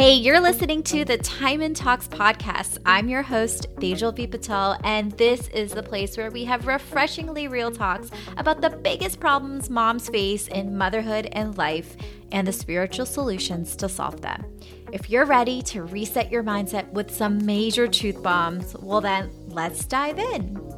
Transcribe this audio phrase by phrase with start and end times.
[0.00, 2.78] Hey, you're listening to the Time and Talks podcast.
[2.86, 4.26] I'm your host, Tejal V.
[4.26, 9.20] Patel, and this is the place where we have refreshingly real talks about the biggest
[9.20, 11.98] problems moms face in motherhood and life
[12.32, 14.42] and the spiritual solutions to solve them.
[14.90, 19.84] If you're ready to reset your mindset with some major truth bombs, well, then let's
[19.84, 20.69] dive in.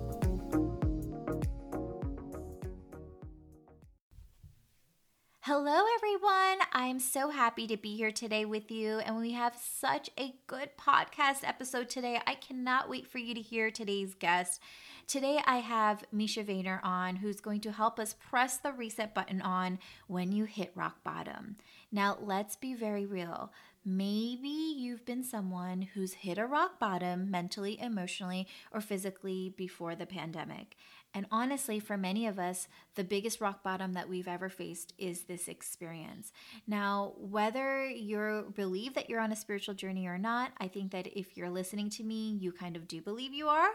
[5.55, 6.67] Hello, everyone.
[6.73, 9.01] I'm so happy to be here today with you.
[9.01, 12.19] And we have such a good podcast episode today.
[12.27, 14.63] I cannot wait for you to hear today's guest.
[15.07, 19.43] Today, I have Misha Vayner on, who's going to help us press the reset button
[19.43, 21.57] on when you hit rock bottom.
[21.93, 23.53] Now, let's be very real.
[23.85, 30.07] Maybe you've been someone who's hit a rock bottom mentally, emotionally, or physically before the
[30.07, 30.77] pandemic.
[31.15, 35.23] And honestly, for many of us, the biggest rock bottom that we've ever faced is
[35.23, 36.33] this experience.
[36.67, 41.07] Now, whether you believe that you're on a spiritual journey or not, I think that
[41.19, 43.73] if you're listening to me, you kind of do believe you are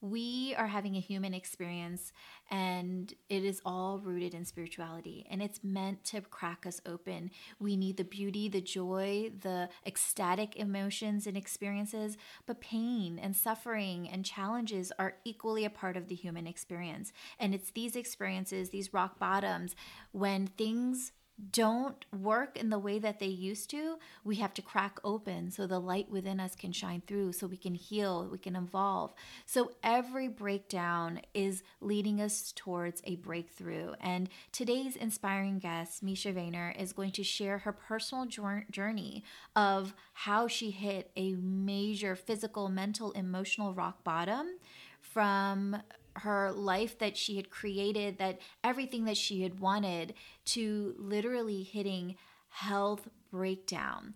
[0.00, 2.12] we are having a human experience
[2.50, 7.30] and it is all rooted in spirituality and it's meant to crack us open.
[7.58, 14.08] We need the beauty, the joy, the ecstatic emotions and experiences, but pain and suffering
[14.08, 17.12] and challenges are equally a part of the human experience.
[17.38, 19.76] And it's these experiences, these rock bottoms,
[20.12, 21.12] when things
[21.52, 25.66] don't work in the way that they used to, we have to crack open so
[25.66, 29.14] the light within us can shine through, so we can heal, we can evolve.
[29.46, 33.92] So every breakdown is leading us towards a breakthrough.
[34.00, 39.24] And today's inspiring guest, Misha Vayner, is going to share her personal journey
[39.56, 44.46] of how she hit a major physical, mental, emotional rock bottom
[45.00, 45.76] from
[46.22, 50.14] her life that she had created, that everything that she had wanted,
[50.46, 52.16] to literally hitting
[52.48, 54.14] health breakdown.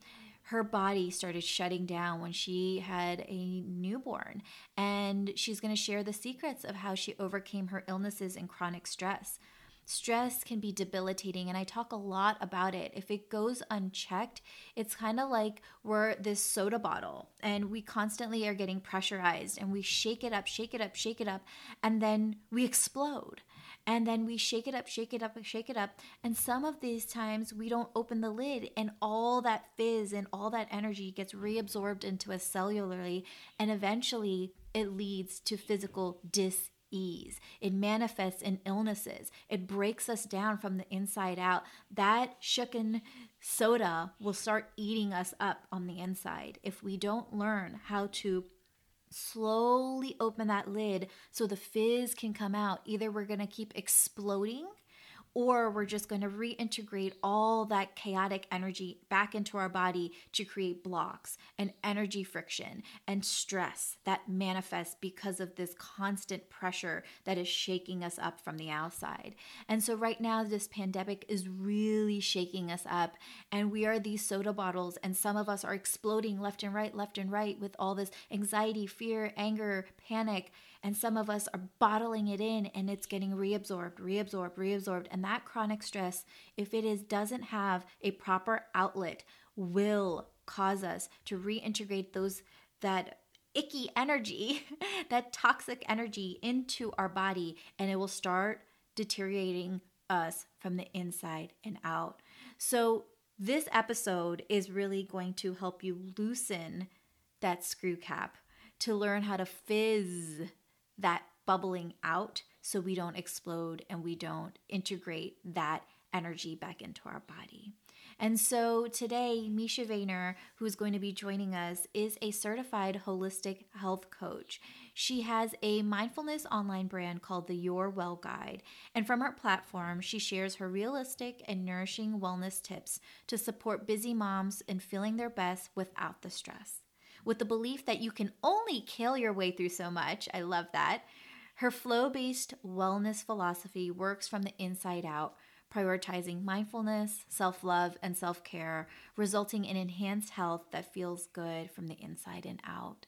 [0.48, 4.42] Her body started shutting down when she had a newborn,
[4.76, 8.86] and she's going to share the secrets of how she overcame her illnesses and chronic
[8.86, 9.38] stress.
[9.86, 12.92] Stress can be debilitating, and I talk a lot about it.
[12.94, 14.40] If it goes unchecked,
[14.74, 19.70] it's kind of like we're this soda bottle and we constantly are getting pressurized and
[19.70, 21.42] we shake it up, shake it up, shake it up,
[21.82, 23.42] and then we explode.
[23.86, 25.90] And then we shake it up, shake it up, shake it up.
[26.22, 30.26] And some of these times we don't open the lid, and all that fizz and
[30.32, 33.24] all that energy gets reabsorbed into us cellularly,
[33.58, 37.40] and eventually it leads to physical dis ease.
[37.60, 39.30] It manifests in illnesses.
[39.48, 41.64] It breaks us down from the inside out.
[41.90, 43.02] That shooken
[43.40, 48.44] soda will start eating us up on the inside if we don't learn how to
[49.10, 52.80] slowly open that lid so the fizz can come out.
[52.84, 54.66] Either we're going to keep exploding
[55.34, 60.44] or we're just going to reintegrate all that chaotic energy back into our body to
[60.44, 67.36] create blocks and energy friction and stress that manifests because of this constant pressure that
[67.36, 69.34] is shaking us up from the outside.
[69.68, 73.16] And so, right now, this pandemic is really shaking us up,
[73.50, 76.94] and we are these soda bottles, and some of us are exploding left and right,
[76.94, 80.52] left and right with all this anxiety, fear, anger, panic
[80.84, 85.06] and some of us are bottling it in and it's getting reabsorbed, reabsorbed, reabsorbed.
[85.10, 86.26] And that chronic stress,
[86.58, 89.24] if it is doesn't have a proper outlet,
[89.56, 92.42] will cause us to reintegrate those
[92.82, 93.20] that
[93.54, 94.66] icky energy,
[95.08, 98.60] that toxic energy into our body, and it will start
[98.94, 99.80] deteriorating
[100.10, 102.20] us from the inside and out.
[102.58, 103.06] So,
[103.36, 106.88] this episode is really going to help you loosen
[107.40, 108.36] that screw cap
[108.80, 110.42] to learn how to fizz
[110.98, 115.82] that bubbling out so we don't explode and we don't integrate that
[116.12, 117.72] energy back into our body.
[118.18, 123.02] And so today, Misha Vayner, who is going to be joining us, is a certified
[123.06, 124.60] holistic health coach.
[124.92, 128.62] She has a mindfulness online brand called the Your Well Guide.
[128.94, 134.14] And from her platform, she shares her realistic and nourishing wellness tips to support busy
[134.14, 136.83] moms in feeling their best without the stress
[137.24, 140.28] with the belief that you can only kill your way through so much.
[140.32, 141.02] I love that.
[141.56, 145.36] Her flow based wellness philosophy works from the inside out,
[145.72, 151.86] prioritizing mindfulness, self love, and self care, resulting in enhanced health that feels good from
[151.86, 153.06] the inside and out.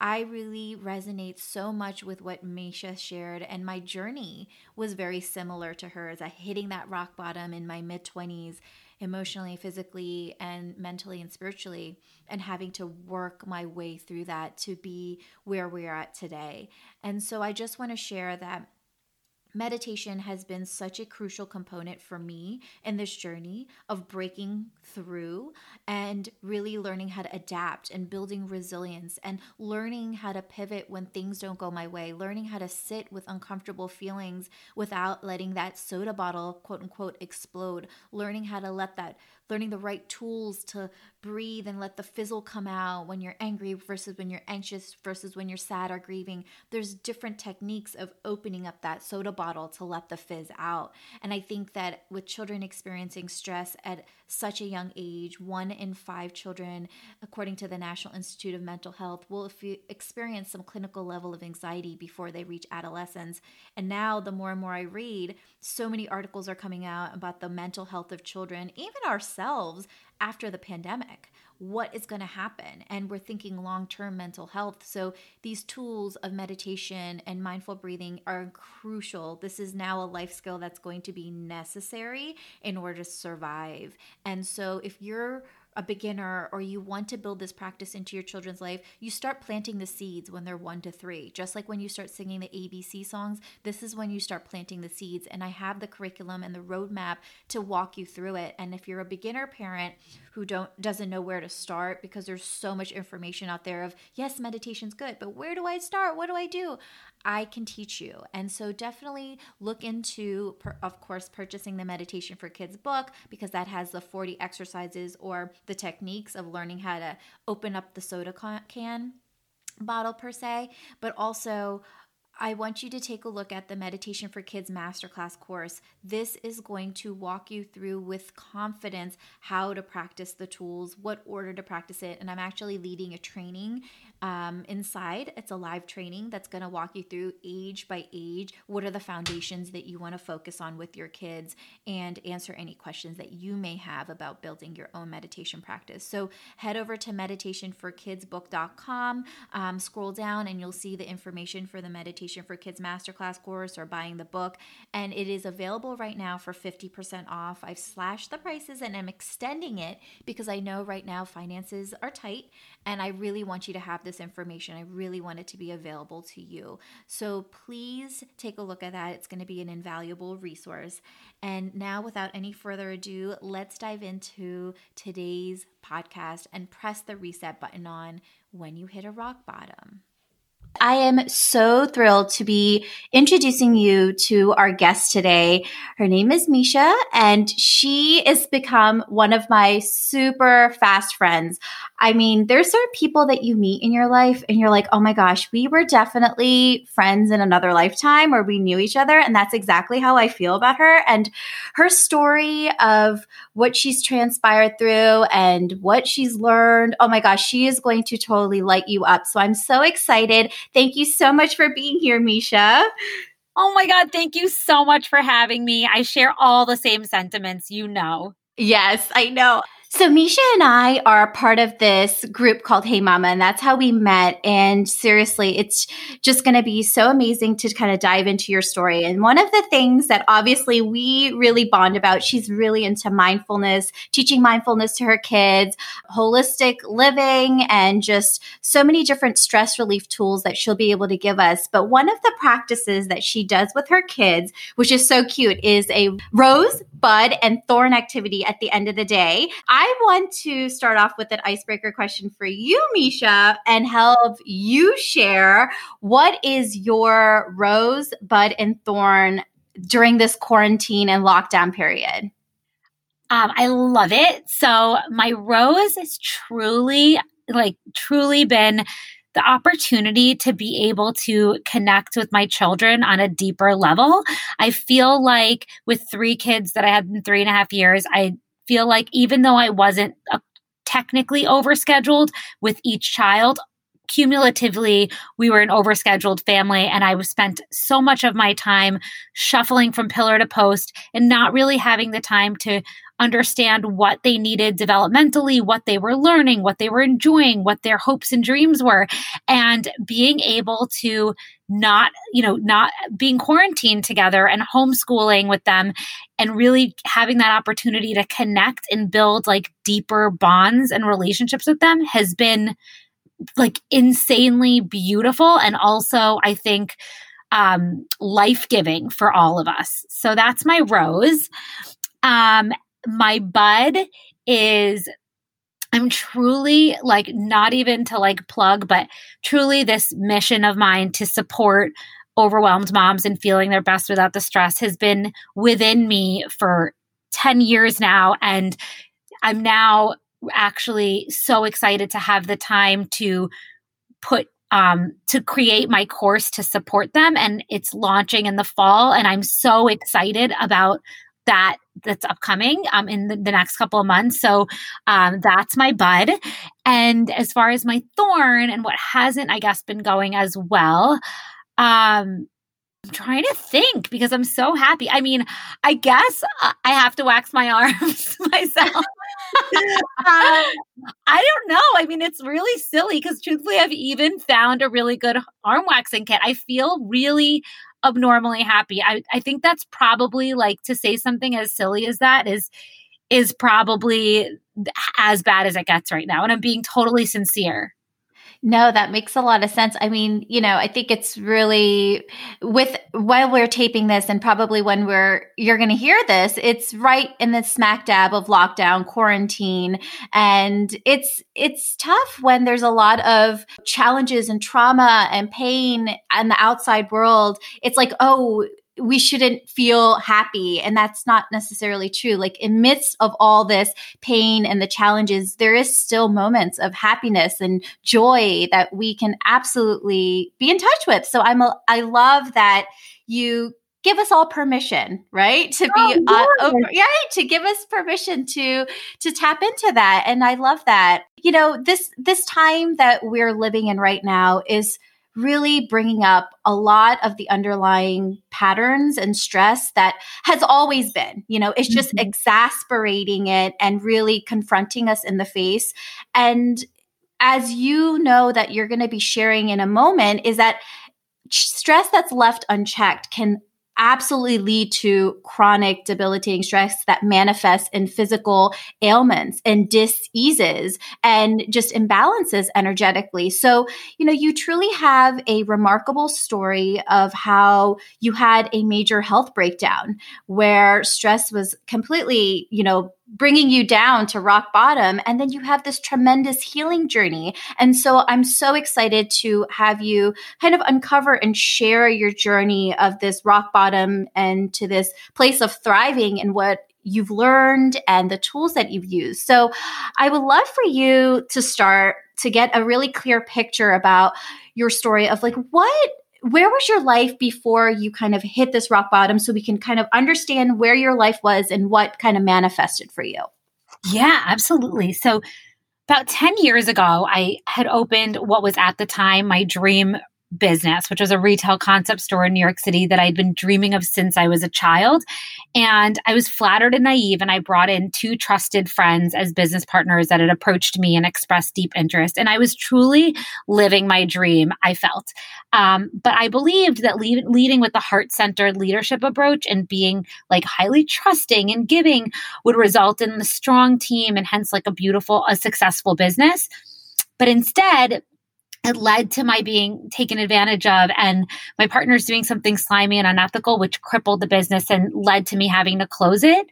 [0.00, 5.74] I really resonate so much with what Misha shared, and my journey was very similar
[5.74, 6.22] to hers.
[6.22, 8.60] I hitting that rock bottom in my mid 20s
[9.00, 11.98] emotionally, physically, and mentally and spiritually,
[12.28, 16.68] and having to work my way through that to be where we are at today.
[17.02, 18.68] And so I just want to share that
[19.54, 25.52] meditation has been such a crucial component for me in this journey of breaking through
[25.86, 31.06] and really learning how to adapt and building resilience and learning how to pivot when
[31.06, 35.78] things don't go my way, learning how to sit with uncomfortable feelings without letting that
[35.78, 39.16] soda bottle, quote unquote, explode, learning how to let that
[39.50, 40.88] learning the right tools to
[41.22, 45.36] breathe and let the fizzle come out when you're angry versus when you're anxious versus
[45.36, 46.44] when you're sad or grieving.
[46.70, 50.94] There's different techniques of opening up that soda bottle to let the fizz out.
[51.22, 55.92] And I think that with children experiencing stress at such a young age, one in
[55.92, 56.88] five children,
[57.20, 59.50] according to the National Institute of Mental Health, will
[59.88, 63.40] experience some clinical level of anxiety before they reach adolescence.
[63.76, 67.40] And now, the more and more I read, so many articles are coming out about
[67.40, 69.39] the mental health of children, even ourselves
[70.20, 71.32] after the pandemic.
[71.58, 72.84] What is going to happen?
[72.88, 74.82] And we're thinking long-term mental health.
[74.86, 79.36] So these tools of meditation and mindful breathing are crucial.
[79.36, 83.96] This is now a life skill that's going to be necessary in order to survive.
[84.24, 85.44] And so if you're
[85.76, 89.40] a beginner or you want to build this practice into your children's life, you start
[89.40, 91.30] planting the seeds when they're one to three.
[91.30, 94.80] Just like when you start singing the ABC songs, this is when you start planting
[94.80, 95.26] the seeds.
[95.30, 97.18] And I have the curriculum and the roadmap
[97.48, 98.54] to walk you through it.
[98.58, 99.94] And if you're a beginner parent
[100.32, 103.94] who don't doesn't know where to start because there's so much information out there of
[104.14, 106.16] yes, meditation's good, but where do I start?
[106.16, 106.78] What do I do?
[107.24, 108.22] I can teach you.
[108.32, 113.68] And so definitely look into, of course, purchasing the Meditation for Kids book because that
[113.68, 118.32] has the 40 exercises or the techniques of learning how to open up the soda
[118.68, 119.14] can
[119.80, 120.70] bottle per se,
[121.00, 121.82] but also
[122.42, 125.82] I want you to take a look at the Meditation for Kids Masterclass course.
[126.02, 131.20] This is going to walk you through with confidence how to practice the tools, what
[131.26, 132.16] order to practice it.
[132.18, 133.82] And I'm actually leading a training
[134.22, 135.34] um, inside.
[135.36, 138.54] It's a live training that's going to walk you through age by age.
[138.68, 141.56] What are the foundations that you want to focus on with your kids
[141.86, 146.04] and answer any questions that you may have about building your own meditation practice.
[146.04, 151.90] So head over to meditationforkidsbook.com, um, scroll down, and you'll see the information for the
[151.90, 154.56] Meditation for Kids Masterclass course or buying the book.
[154.94, 157.60] And it is available right now for 50% off.
[157.62, 162.10] I've slashed the prices and I'm extending it because I know right now finances are
[162.10, 162.44] tight
[162.86, 164.76] and I really want you to have this information.
[164.76, 166.78] I really want it to be available to you.
[167.06, 169.14] So please take a look at that.
[169.14, 171.00] It's going to be an invaluable resource.
[171.42, 177.60] And now, without any further ado, let's dive into today's podcast and press the reset
[177.60, 178.20] button on
[178.52, 180.02] when you hit a rock bottom.
[180.78, 185.66] I am so thrilled to be introducing you to our guest today.
[185.96, 191.58] Her name is Misha, and she has become one of my super fast friends.
[191.98, 195.00] I mean, there's certain people that you meet in your life, and you're like, oh
[195.00, 199.18] my gosh, we were definitely friends in another lifetime or we knew each other.
[199.18, 201.02] And that's exactly how I feel about her.
[201.06, 201.30] And
[201.74, 207.66] her story of what she's transpired through and what she's learned, oh my gosh, she
[207.66, 209.26] is going to totally light you up.
[209.26, 212.84] So I'm so excited Thank you so much for being here, Misha.
[213.56, 215.86] Oh my God, thank you so much for having me.
[215.92, 218.34] I share all the same sentiments, you know.
[218.56, 219.62] Yes, I know.
[219.92, 223.74] So Misha and I are part of this group called Hey Mama, and that's how
[223.74, 224.38] we met.
[224.44, 225.88] And seriously, it's
[226.22, 229.02] just going to be so amazing to kind of dive into your story.
[229.02, 233.90] And one of the things that obviously we really bond about, she's really into mindfulness,
[234.12, 235.76] teaching mindfulness to her kids,
[236.16, 241.16] holistic living, and just so many different stress relief tools that she'll be able to
[241.16, 241.66] give us.
[241.66, 245.58] But one of the practices that she does with her kids, which is so cute,
[245.64, 249.50] is a rose, bud, and thorn activity at the end of the day.
[249.68, 254.96] I want to start off with an icebreaker question for you, Misha, and help you
[254.98, 255.70] share
[256.00, 259.42] what is your rose, bud, and thorn
[259.86, 262.30] during this quarantine and lockdown period?
[263.30, 264.48] Um, I love it.
[264.48, 268.84] So my rose is truly, like, truly been
[269.34, 274.24] the opportunity to be able to connect with my children on a deeper level.
[274.58, 278.04] I feel like with three kids that I had in three and a half years,
[278.12, 278.34] I
[278.70, 280.38] feel like even though I wasn't uh,
[280.84, 282.28] technically overscheduled
[282.60, 283.58] with each child,
[284.06, 288.98] cumulatively we were an overscheduled family and i spent so much of my time
[289.34, 292.82] shuffling from pillar to post and not really having the time to
[293.20, 297.98] understand what they needed developmentally what they were learning what they were enjoying what their
[297.98, 299.06] hopes and dreams were
[299.46, 301.34] and being able to
[301.68, 305.92] not you know not being quarantined together and homeschooling with them
[306.38, 311.78] and really having that opportunity to connect and build like deeper bonds and relationships with
[311.80, 312.74] them has been
[313.56, 316.96] like insanely beautiful and also I think
[317.52, 320.04] um, life giving for all of us.
[320.08, 321.48] So that's my rose.
[322.22, 322.72] Um,
[323.06, 323.96] my bud
[324.46, 325.08] is
[325.92, 329.08] I'm truly like not even to like plug, but
[329.42, 331.92] truly this mission of mine to support
[332.38, 336.94] overwhelmed moms and feeling their best without the stress has been within me for
[337.32, 338.36] 10 years now.
[338.40, 338.76] And
[339.42, 340.14] I'm now
[340.52, 343.50] actually so excited to have the time to
[344.22, 349.12] put um, to create my course to support them and it's launching in the fall
[349.12, 351.00] and i'm so excited about
[351.46, 354.40] that that's upcoming um, in the, the, next couple of months.
[354.40, 354.66] So
[355.06, 356.30] um, that's my bud.
[356.84, 361.18] And as far as my thorn and what hasn't, I guess, been going as well,
[361.78, 362.48] um,
[363.04, 365.08] I'm trying to think because I'm so happy.
[365.08, 365.44] I mean,
[365.82, 368.94] I guess uh, I have to wax my arms myself.
[368.94, 370.64] um,
[371.26, 371.80] I don't know.
[371.96, 376.24] I mean, it's really silly because truthfully, I've even found a really good arm waxing
[376.24, 376.40] kit.
[376.42, 377.64] I feel really
[378.04, 379.02] abnormally happy.
[379.02, 382.70] I, I think that's probably like to say something as silly as that is
[383.28, 384.48] is probably
[385.18, 386.42] as bad as it gets right now.
[386.42, 387.94] And I'm being totally sincere.
[388.62, 389.96] No, that makes a lot of sense.
[390.02, 392.26] I mean, you know, I think it's really
[392.60, 396.92] with while we're taping this and probably when we're you're going to hear this, it's
[396.92, 399.98] right in the smack dab of lockdown, quarantine,
[400.34, 406.50] and it's it's tough when there's a lot of challenges and trauma and pain and
[406.50, 407.58] the outside world.
[407.82, 408.66] It's like, "Oh,
[409.00, 410.80] we shouldn't feel happy.
[410.80, 412.34] And that's not necessarily true.
[412.34, 413.90] Like in midst of all this
[414.20, 419.36] pain and the challenges there is still moments of happiness and joy that we can
[419.44, 421.24] absolutely be in touch with.
[421.24, 422.86] So i'm a, i love that
[423.26, 425.70] you give us all permission right?
[425.72, 428.86] To be oh, uh, over, yeah to give us permission to
[429.20, 430.24] to tap into that.
[430.26, 431.24] And i love that.
[431.36, 434.98] You know this this time that we're living in right now is
[435.36, 441.44] really bringing up a lot of the underlying patterns and stress that has always been.
[441.48, 442.26] You know, it's just mm-hmm.
[442.26, 445.94] exasperating it and really confronting us in the face.
[446.34, 446.84] And
[447.40, 450.80] as you know, that you're going to be sharing in a moment, is that
[451.50, 453.60] stress that's left unchecked can
[454.00, 461.94] absolutely lead to chronic debilitating stress that manifests in physical ailments and diseases and just
[461.94, 463.50] imbalances energetically.
[463.50, 469.20] So, you know, you truly have a remarkable story of how you had a major
[469.20, 470.16] health breakdown
[470.46, 475.20] where stress was completely, you know, bringing you down to rock bottom.
[475.24, 477.54] And then you have this tremendous healing journey.
[477.78, 482.96] And so I'm so excited to have you kind of uncover and share your journey
[482.98, 488.30] of this rock bottom and to this place of thriving and what you've learned and
[488.30, 489.46] the tools that you've used.
[489.46, 489.70] So
[490.18, 494.32] I would love for you to start to get a really clear picture about
[494.74, 496.10] your story of like what
[496.42, 499.78] where was your life before you kind of hit this rock bottom so we can
[499.78, 503.42] kind of understand where your life was and what kind of manifested for you?
[504.10, 505.12] Yeah, absolutely.
[505.12, 505.42] So,
[506.08, 510.16] about 10 years ago, I had opened what was at the time my dream
[510.56, 513.94] business, which was a retail concept store in New York City that I'd been dreaming
[513.94, 515.24] of since I was a child.
[515.74, 519.84] And I was flattered and naive, and I brought in two trusted friends as business
[519.84, 522.36] partners that had approached me and expressed deep interest.
[522.36, 523.36] And I was truly
[523.68, 525.32] living my dream, I felt.
[525.72, 530.26] Um, but I believed that le- leading with the heart centered leadership approach and being
[530.50, 532.32] like highly trusting and giving
[532.64, 536.68] would result in a strong team and hence like a beautiful, a successful business.
[537.38, 538.22] But instead,
[538.84, 541.46] it led to my being taken advantage of and
[541.78, 545.68] my partners doing something slimy and unethical, which crippled the business and led to me
[545.68, 546.66] having to close it.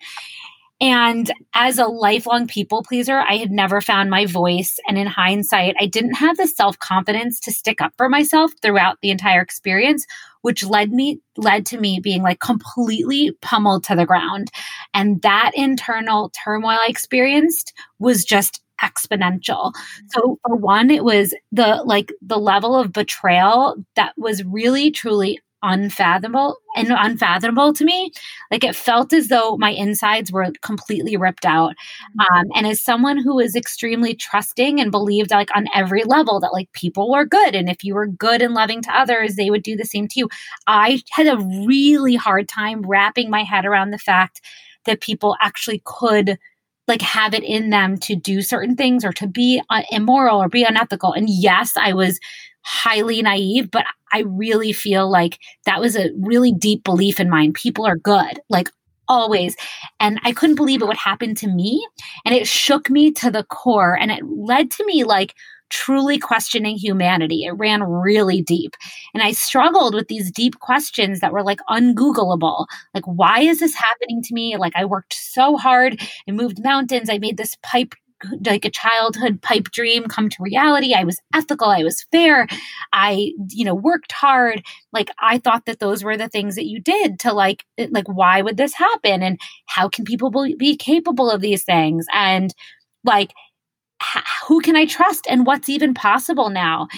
[0.80, 4.78] And as a lifelong people pleaser, I had never found my voice.
[4.86, 8.98] And in hindsight, I didn't have the self confidence to stick up for myself throughout
[9.02, 10.06] the entire experience,
[10.42, 14.52] which led me, led to me being like completely pummeled to the ground.
[14.94, 19.72] And that internal turmoil I experienced was just exponential.
[20.08, 25.40] So for one, it was the like the level of betrayal that was really truly
[25.62, 28.12] unfathomable and unfathomable to me.
[28.50, 31.72] Like it felt as though my insides were completely ripped out.
[31.72, 32.34] Mm-hmm.
[32.34, 36.52] Um, and as someone who is extremely trusting and believed like on every level that
[36.52, 39.62] like people were good, and if you were good and loving to others, they would
[39.62, 40.28] do the same to you.
[40.66, 44.40] I had a really hard time wrapping my head around the fact
[44.84, 46.38] that people actually could
[46.88, 50.48] like have it in them to do certain things or to be uh, immoral or
[50.48, 51.12] be unethical.
[51.12, 52.18] And yes, I was
[52.62, 57.52] highly naive, but I really feel like that was a really deep belief in mine.
[57.52, 58.70] People are good, like
[59.08, 59.56] always.
[60.00, 61.86] And I couldn't believe it would happen to me.
[62.24, 63.96] And it shook me to the core.
[63.98, 65.34] And it led to me like
[65.70, 67.44] truly questioning humanity.
[67.44, 68.74] It ran really deep.
[69.14, 72.66] And I struggled with these deep questions that were like ungoogleable.
[72.94, 74.56] Like, why is this happening to me?
[74.56, 76.00] Like, I worked so hard.
[76.28, 77.10] I moved mountains.
[77.10, 77.94] I made this pipe
[78.44, 80.92] like a childhood pipe dream come to reality.
[80.92, 81.68] I was ethical.
[81.68, 82.48] I was fair.
[82.92, 84.62] I, you know, worked hard.
[84.92, 88.42] Like I thought that those were the things that you did to like, like, why
[88.42, 89.22] would this happen?
[89.22, 92.06] And how can people be capable of these things?
[92.12, 92.52] And
[93.04, 93.30] like,
[94.46, 96.88] who can I trust and what's even possible now?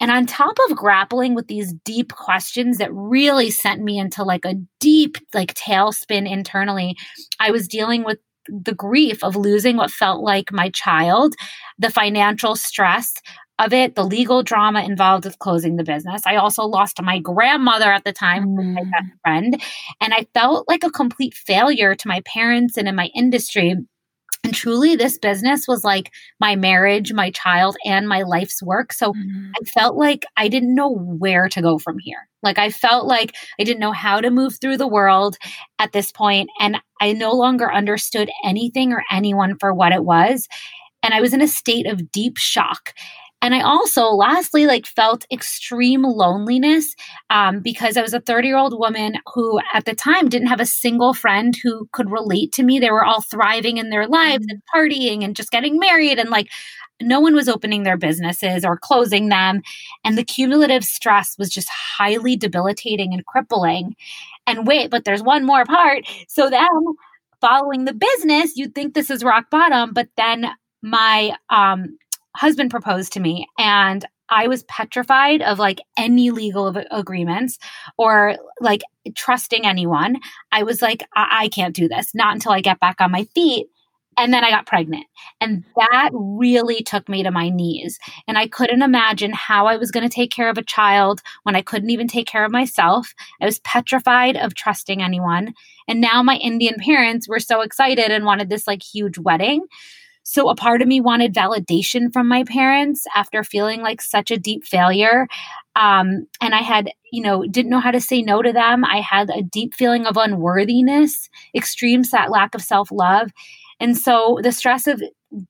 [0.00, 4.44] And on top of grappling with these deep questions that really sent me into like
[4.44, 6.96] a deep like tailspin internally,
[7.40, 11.34] I was dealing with the grief of losing what felt like my child,
[11.78, 13.12] the financial stress
[13.58, 16.22] of it, the legal drama involved with closing the business.
[16.24, 18.74] I also lost my grandmother at the time, mm.
[18.74, 19.62] my best friend,
[20.00, 23.74] and I felt like a complete failure to my parents and in my industry.
[24.48, 28.94] And truly, this business was like my marriage, my child, and my life's work.
[28.94, 29.50] So mm-hmm.
[29.60, 32.26] I felt like I didn't know where to go from here.
[32.42, 35.36] Like I felt like I didn't know how to move through the world
[35.78, 40.48] at this point, and I no longer understood anything or anyone for what it was.
[41.02, 42.94] And I was in a state of deep shock.
[43.40, 46.94] And I also, lastly, like felt extreme loneliness
[47.30, 50.60] um, because I was a 30 year old woman who at the time didn't have
[50.60, 52.78] a single friend who could relate to me.
[52.78, 56.18] They were all thriving in their lives and partying and just getting married.
[56.18, 56.48] And like,
[57.00, 59.62] no one was opening their businesses or closing them.
[60.04, 63.94] And the cumulative stress was just highly debilitating and crippling.
[64.48, 66.04] And wait, but there's one more part.
[66.28, 66.66] So then,
[67.40, 70.46] following the business, you'd think this is rock bottom, but then
[70.82, 71.98] my um
[72.38, 77.58] husband proposed to me and I was petrified of like any legal agreements
[77.96, 78.82] or like
[79.16, 80.16] trusting anyone.
[80.52, 83.24] I was like, I-, I can't do this, not until I get back on my
[83.34, 83.66] feet.
[84.16, 85.06] And then I got pregnant.
[85.40, 88.00] And that really took me to my knees.
[88.26, 91.54] And I couldn't imagine how I was going to take care of a child when
[91.54, 93.14] I couldn't even take care of myself.
[93.40, 95.54] I was petrified of trusting anyone.
[95.86, 99.64] And now my Indian parents were so excited and wanted this like huge wedding.
[100.28, 104.38] So a part of me wanted validation from my parents after feeling like such a
[104.38, 105.26] deep failure.
[105.74, 108.84] Um, and I had, you know, didn't know how to say no to them.
[108.84, 113.30] I had a deep feeling of unworthiness, extreme lack of self love.
[113.80, 115.02] And so the stress of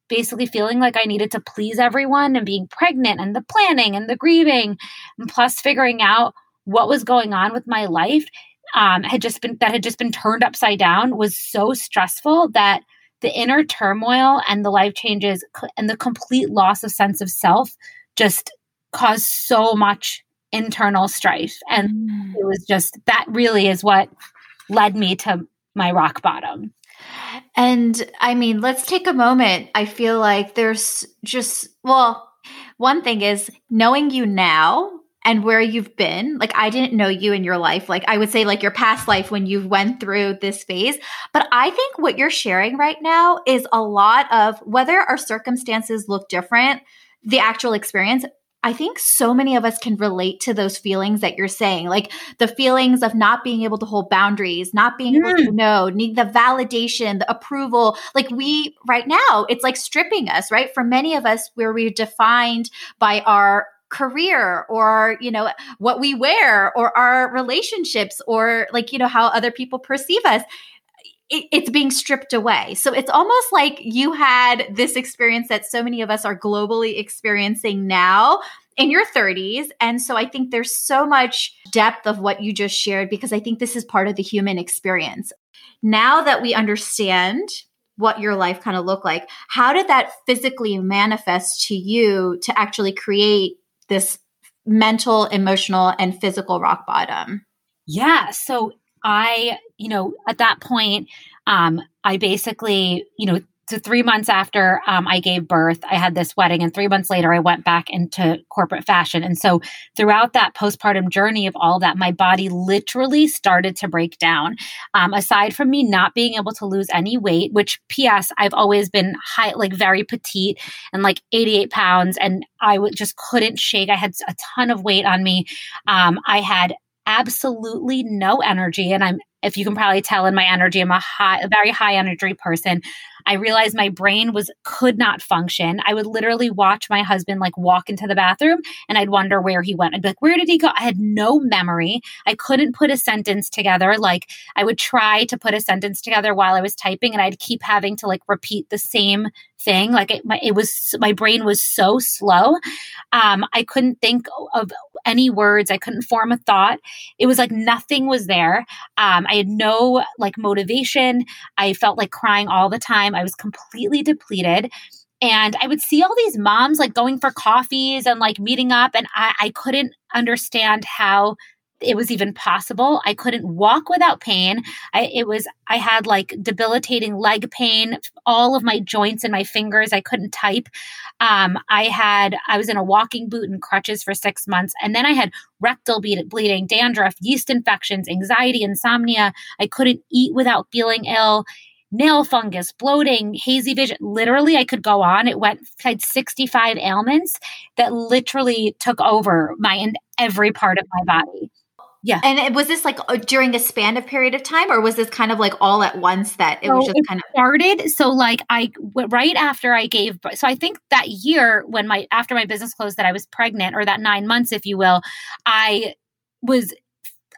[0.08, 4.08] basically feeling like I needed to please everyone and being pregnant and the planning and
[4.08, 4.76] the grieving,
[5.18, 8.26] and plus figuring out what was going on with my life
[8.74, 12.82] um, had just been that had just been turned upside down was so stressful that
[13.20, 15.44] the inner turmoil and the life changes
[15.76, 17.76] and the complete loss of sense of self
[18.16, 18.50] just
[18.92, 21.56] caused so much internal strife.
[21.68, 22.34] And mm.
[22.38, 24.08] it was just that really is what
[24.68, 26.72] led me to my rock bottom.
[27.56, 29.70] And I mean, let's take a moment.
[29.74, 32.28] I feel like there's just, well,
[32.76, 34.90] one thing is knowing you now
[35.28, 38.30] and where you've been like i didn't know you in your life like i would
[38.30, 40.96] say like your past life when you went through this phase
[41.32, 46.06] but i think what you're sharing right now is a lot of whether our circumstances
[46.08, 46.82] look different
[47.22, 48.24] the actual experience
[48.64, 52.10] I think so many of us can relate to those feelings that you're saying, like
[52.38, 55.54] the feelings of not being able to hold boundaries, not being able to mm.
[55.54, 57.96] know, need the validation, the approval.
[58.16, 60.74] Like we, right now, it's like stripping us, right?
[60.74, 66.14] For many of us, where we're defined by our career or you know what we
[66.14, 70.42] wear or our relationships or like you know how other people perceive us
[71.30, 72.74] it, it's being stripped away.
[72.74, 76.98] So it's almost like you had this experience that so many of us are globally
[76.98, 78.40] experiencing now
[78.78, 82.76] in your 30s and so i think there's so much depth of what you just
[82.76, 85.32] shared because i think this is part of the human experience.
[85.82, 87.48] Now that we understand
[87.96, 92.56] what your life kind of looked like how did that physically manifest to you to
[92.56, 93.56] actually create
[93.88, 94.18] this
[94.66, 97.44] mental, emotional, and physical rock bottom?
[97.86, 98.30] Yeah.
[98.30, 98.72] So
[99.04, 101.08] I, you know, at that point,
[101.46, 106.14] um, I basically, you know, so three months after um, I gave birth, I had
[106.14, 109.22] this wedding, and three months later, I went back into corporate fashion.
[109.22, 109.60] And so,
[109.96, 114.56] throughout that postpartum journey of all that, my body literally started to break down.
[114.94, 118.32] Um, aside from me not being able to lose any weight, which P.S.
[118.38, 120.58] I've always been high, like very petite
[120.92, 123.90] and like 88 pounds, and I w- just couldn't shake.
[123.90, 125.44] I had a ton of weight on me.
[125.86, 126.74] Um, I had
[127.06, 130.98] absolutely no energy, and I'm if you can probably tell in my energy, I'm a
[130.98, 132.82] high, a very high energy person.
[133.26, 135.80] I realized my brain was could not function.
[135.84, 139.62] I would literally watch my husband like walk into the bathroom and I'd wonder where
[139.62, 139.94] he went.
[139.94, 140.70] I'd be like, where did he go?
[140.74, 142.00] I had no memory.
[142.26, 143.96] I couldn't put a sentence together.
[143.98, 147.38] Like I would try to put a sentence together while I was typing and I'd
[147.38, 149.28] keep having to like repeat the same
[149.60, 149.92] thing.
[149.92, 152.56] Like it, my, it was, my brain was so slow.
[153.12, 154.70] Um, I couldn't think of
[155.04, 155.70] any words.
[155.70, 156.78] I couldn't form a thought.
[157.18, 158.66] It was like nothing was there.
[158.96, 161.24] Um, I had no like motivation.
[161.56, 163.14] I felt like crying all the time.
[163.14, 164.70] I was completely depleted.
[165.20, 168.92] And I would see all these moms like going for coffees and like meeting up,
[168.94, 171.34] and I, I couldn't understand how
[171.80, 173.00] it was even possible.
[173.04, 174.62] I couldn't walk without pain.
[174.94, 179.44] I, it was, I had like debilitating leg pain, all of my joints and my
[179.44, 179.92] fingers.
[179.92, 180.68] I couldn't type.
[181.20, 184.74] Um, I had, I was in a walking boot and crutches for six months.
[184.82, 189.32] And then I had rectal bleeding, dandruff, yeast infections, anxiety, insomnia.
[189.60, 191.44] I couldn't eat without feeling ill
[191.90, 193.96] nail fungus, bloating, hazy vision.
[194.00, 195.26] Literally, I could go on.
[195.26, 197.38] It went, I had 65 ailments
[197.76, 201.50] that literally took over my in every part of my body.
[202.02, 202.20] Yeah.
[202.22, 204.94] And it, was this like uh, during a span of period of time or was
[204.94, 207.90] this kind of like all at once that it so was just kind of started?
[207.90, 212.34] So like I right after I gave so I think that year when my after
[212.34, 215.00] my business closed that I was pregnant or that 9 months if you will,
[215.44, 215.94] I
[216.40, 216.72] was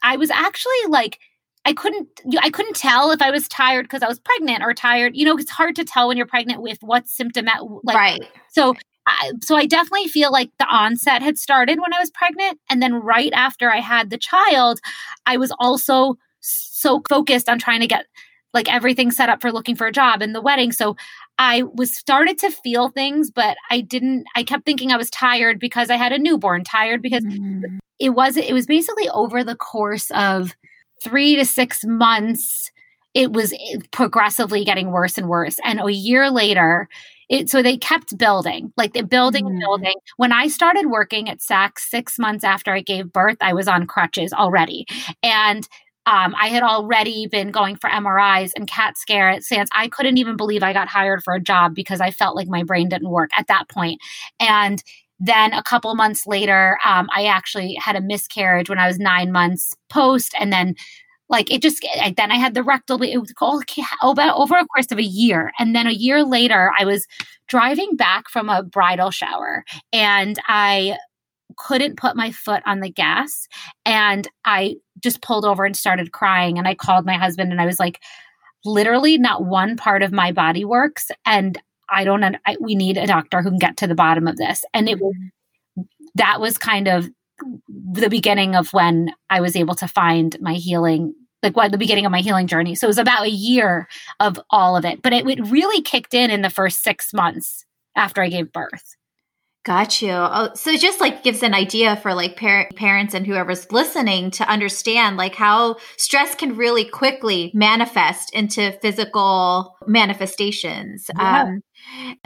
[0.03, 1.19] I was actually like
[1.65, 2.09] I couldn't
[2.41, 5.17] I couldn't tell if I was tired because I was pregnant or tired.
[5.17, 7.47] You know, it's hard to tell when you're pregnant with what symptom
[7.83, 8.23] like right.
[8.49, 8.75] So
[9.11, 12.59] I, so I definitely feel like the onset had started when I was pregnant.
[12.69, 14.81] And then right after I had the child,
[15.27, 18.07] I was also so focused on trying to get
[18.53, 20.73] like everything set up for looking for a job and the wedding.
[20.73, 20.97] So
[21.39, 25.59] I was started to feel things, but I didn't, I kept thinking I was tired
[25.59, 27.79] because I had a newborn, tired because mm.
[27.99, 30.55] it was, it was basically over the course of
[31.03, 32.71] three to six months.
[33.15, 33.55] It was
[33.91, 35.59] progressively getting worse and worse.
[35.65, 36.89] And a year later,
[37.31, 39.51] it, so they kept building, like the building mm.
[39.51, 39.95] and building.
[40.17, 43.87] When I started working at Saks six months after I gave birth, I was on
[43.87, 44.87] crutches already.
[45.23, 45.67] And
[46.07, 49.49] um, I had already been going for MRIs and CAT scans.
[49.73, 52.65] I couldn't even believe I got hired for a job because I felt like my
[52.65, 54.01] brain didn't work at that point.
[54.41, 54.83] And
[55.21, 59.31] then a couple months later, um, I actually had a miscarriage when I was nine
[59.31, 60.75] months post, and then
[61.31, 63.03] like it just then I had the rectal.
[63.03, 63.63] It was all
[64.03, 67.07] over over a course of a year, and then a year later, I was
[67.49, 70.99] driving back from a bridal shower, and I
[71.57, 73.47] couldn't put my foot on the gas,
[73.87, 76.59] and I just pulled over and started crying.
[76.59, 78.01] And I called my husband, and I was like,
[78.65, 81.57] literally, not one part of my body works, and
[81.91, 82.25] I don't.
[82.25, 84.65] I, we need a doctor who can get to the bottom of this.
[84.75, 85.15] And it was
[86.17, 87.09] that was kind of
[87.93, 92.07] the beginning of when I was able to find my healing like what the beginning
[92.07, 92.75] of my healing journey.
[92.75, 96.15] So it was about a year of all of it, but it, it really kicked
[96.15, 97.65] in in the first six months
[97.97, 98.97] after I gave birth.
[99.63, 100.13] Got you.
[100.13, 104.31] Oh, so it just like gives an idea for like par- parents and whoever's listening
[104.33, 111.11] to understand like how stress can really quickly manifest into physical manifestations.
[111.15, 111.43] Yeah.
[111.43, 111.63] Um,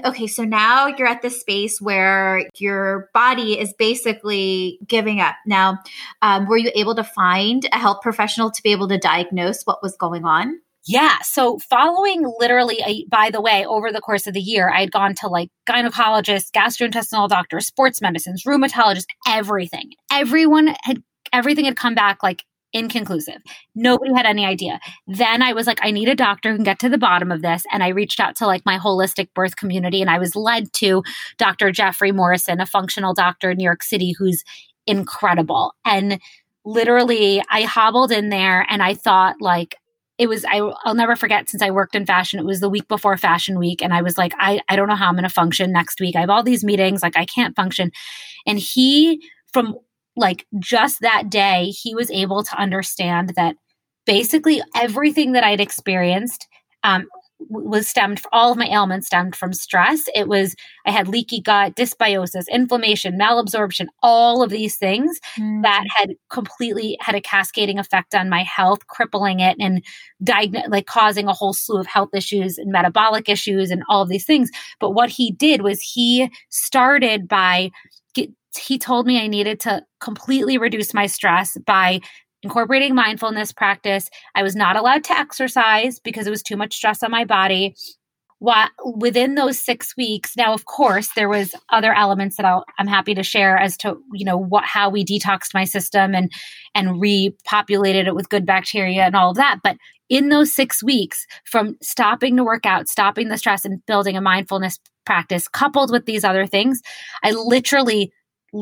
[0.05, 5.35] okay, so now you're at the space where your body is basically giving up.
[5.47, 5.79] Now,
[6.23, 9.83] um, were you able to find a health professional to be able to diagnose what
[9.83, 10.61] was going on?
[10.87, 11.17] Yeah.
[11.23, 14.93] So following literally, a, by the way, over the course of the year, I had
[14.93, 19.93] gone to like gynecologists, gastrointestinal doctors, sports medicines, rheumatologists, everything.
[20.13, 23.41] Everyone had, everything had come back like inconclusive.
[23.75, 24.81] Nobody had any idea.
[25.07, 27.41] Then I was like, I need a doctor who can get to the bottom of
[27.41, 27.63] this.
[27.73, 31.03] And I reached out to like my holistic birth community and I was led to
[31.39, 31.71] Dr.
[31.71, 34.43] Jeffrey Morrison, a functional doctor in New York City who's
[34.87, 35.75] incredible.
[35.87, 36.21] And
[36.65, 39.77] literally, I hobbled in there and I thought, like,
[40.17, 42.87] it was I, will never forget since i worked in fashion it was the week
[42.87, 45.29] before fashion week and i was like i, I don't know how i'm going to
[45.29, 47.91] function next week i have all these meetings like i can't function
[48.47, 49.21] and he
[49.53, 49.77] from
[50.17, 53.57] like just that day he was able to understand that
[54.07, 56.47] basically everything that i'd experienced
[56.83, 57.07] um,
[57.49, 60.55] was stemmed all of my ailments stemmed from stress it was
[60.87, 65.63] i had leaky gut dysbiosis inflammation malabsorption all of these things mm.
[65.63, 69.85] that had completely had a cascading effect on my health crippling it and
[70.23, 74.09] diagn- like causing a whole slew of health issues and metabolic issues and all of
[74.09, 77.71] these things but what he did was he started by
[78.57, 82.01] he told me I needed to completely reduce my stress by
[82.43, 84.11] incorporating mindfulness practice.
[84.35, 87.75] I was not allowed to exercise because it was too much stress on my body.
[88.39, 92.87] what within those six weeks now of course there was other elements that i am
[92.87, 96.31] happy to share as to you know what how we detoxed my system and
[96.75, 99.77] and repopulated it with good bacteria and all of that but
[100.11, 104.21] in those six weeks from stopping to work out stopping the stress and building a
[104.21, 106.83] mindfulness practice coupled with these other things
[107.23, 108.13] i literally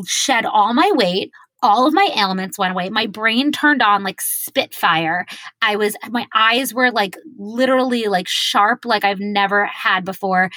[0.07, 1.31] shed all my weight
[1.63, 2.91] all of my ailments went away.
[2.91, 5.27] My brain turned on like spitfire.
[5.63, 10.51] I was, my eyes were like literally like sharp, like I've never had before.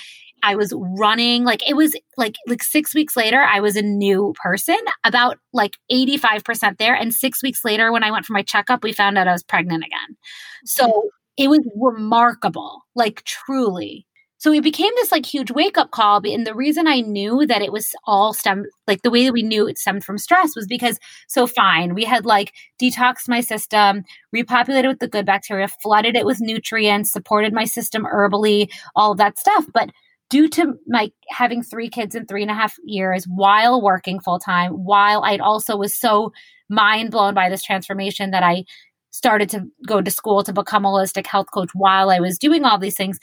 [0.44, 4.34] I was running like it was like like 6 weeks later I was a new
[4.44, 8.84] person about like 85% there and 6 weeks later when I went for my checkup
[8.84, 10.18] we found out I was pregnant again.
[10.66, 11.08] So mm-hmm.
[11.38, 14.06] it was remarkable like truly
[14.46, 16.22] so it became this like huge wake up call.
[16.24, 19.42] And the reason I knew that it was all stem, like the way that we
[19.42, 24.04] knew it stemmed from stress was because, so fine, we had like detoxed my system,
[24.36, 29.18] repopulated with the good bacteria, flooded it with nutrients, supported my system herbally, all of
[29.18, 29.66] that stuff.
[29.74, 29.90] But
[30.30, 34.38] due to my having three kids in three and a half years while working full
[34.38, 36.32] time, while I also was so
[36.70, 38.66] mind blown by this transformation that I
[39.10, 42.64] started to go to school to become a holistic health coach while I was doing
[42.64, 43.18] all these things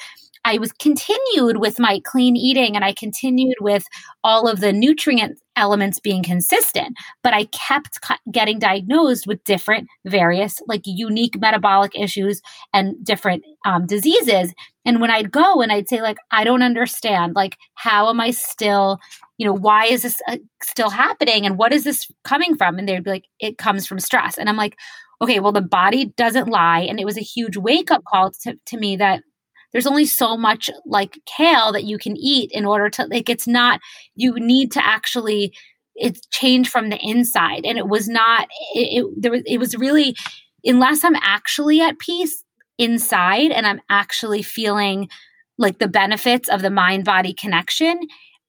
[0.45, 3.85] I was continued with my clean eating and I continued with
[4.25, 8.01] all of the nutrient elements being consistent, but I kept
[8.31, 12.41] getting diagnosed with different, various, like unique metabolic issues
[12.73, 14.53] and different um, diseases.
[14.85, 18.33] And when I'd go and I'd say, like, I don't understand, like, how am I
[18.33, 18.99] still,
[19.39, 21.47] you know, why is this uh, still happening?
[21.47, 22.79] And what is this coming from?
[22.79, 24.39] And they'd be like, it comes from stress.
[24.39, 24.77] And I'm like,
[25.21, 26.81] okay, well, the body doesn't lie.
[26.81, 29.23] And it was a huge wake up call to, to me that
[29.73, 33.47] there's only so much like kale that you can eat in order to like it's
[33.47, 33.81] not
[34.15, 35.53] you need to actually
[35.95, 37.65] it's changed from the inside.
[37.65, 40.17] And it was not it, it there was it was really
[40.65, 42.45] unless i'm actually at peace
[42.79, 45.09] inside and i'm actually feeling
[45.59, 48.01] like the benefits of the mind body connection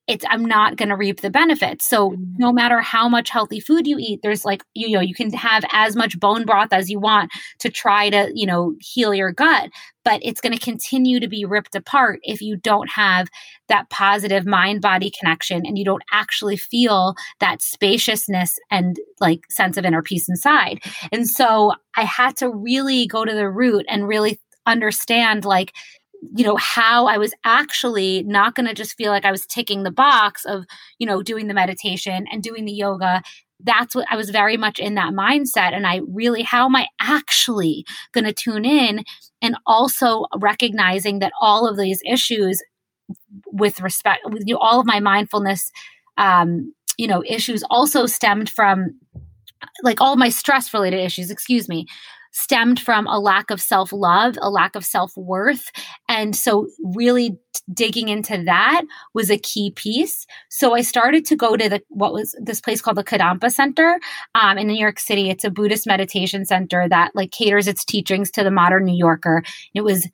[0.07, 2.23] it's i'm not going to reap the benefits so mm-hmm.
[2.37, 5.63] no matter how much healthy food you eat there's like you know you can have
[5.71, 9.69] as much bone broth as you want to try to you know heal your gut
[10.03, 13.27] but it's going to continue to be ripped apart if you don't have
[13.69, 19.77] that positive mind body connection and you don't actually feel that spaciousness and like sense
[19.77, 20.79] of inner peace inside
[21.11, 25.73] and so i had to really go to the root and really understand like
[26.35, 29.83] you know how i was actually not going to just feel like i was ticking
[29.83, 30.65] the box of
[30.99, 33.21] you know doing the meditation and doing the yoga.
[33.65, 36.87] That's what i was very much in that mindset and i really how am i
[36.99, 39.03] actually going to tune in
[39.41, 42.61] and also recognizing that all of these issues
[43.45, 45.71] with respect with you know, all of my mindfulness
[46.17, 48.99] um you know issues also stemmed from
[49.81, 51.85] like all my stress related issues excuse me
[52.33, 55.71] stemmed from a lack of self love, a lack of self worth.
[56.09, 57.37] And so, really
[57.73, 60.27] digging into that was a key piece.
[60.49, 63.99] So, I started to go to the what was this place called the Kadampa Center
[64.35, 65.29] um, in New York City.
[65.29, 69.43] It's a Buddhist meditation center that like caters its teachings to the modern New Yorker.
[69.73, 70.07] It was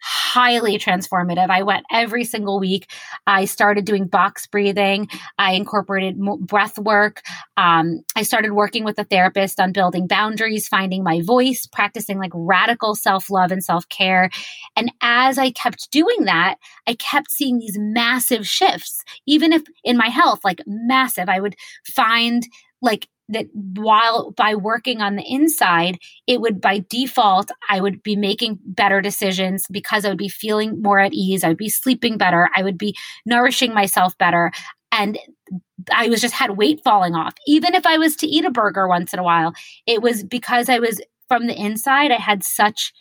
[0.00, 1.50] highly transformative.
[1.50, 2.90] I went every single week.
[3.26, 5.08] I started doing box breathing.
[5.38, 7.22] I incorporated breath work.
[7.56, 12.32] Um, I started working with a therapist on building boundaries, finding my voice, practicing like
[12.34, 14.30] radical self love and self care.
[14.76, 16.56] And as I kept doing that,
[16.86, 21.28] I kept seeing these massive shifts, even if in my health, like massive.
[21.28, 22.46] I would find
[22.80, 28.16] like that while by working on the inside, it would by default, I would be
[28.16, 31.44] making better decisions because I would be feeling more at ease.
[31.44, 32.48] I would be sleeping better.
[32.56, 34.52] I would be nourishing myself better.
[34.90, 35.18] And
[35.92, 37.34] I was just had weight falling off.
[37.46, 39.54] Even if I was to eat a burger once in a while,
[39.86, 42.92] it was because I was from the inside, I had such,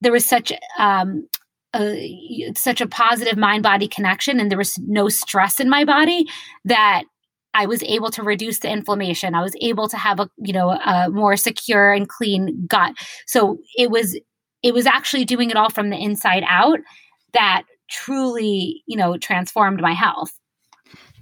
[0.00, 1.28] there was such, um,
[1.74, 6.26] a, such a positive mind body connection and there was no stress in my body
[6.64, 7.04] that
[7.52, 9.34] I was able to reduce the inflammation.
[9.34, 12.94] I was able to have a, you know, a more secure and clean gut.
[13.26, 14.18] So it was,
[14.62, 16.78] it was actually doing it all from the inside out
[17.32, 20.32] that truly, you know, transformed my health.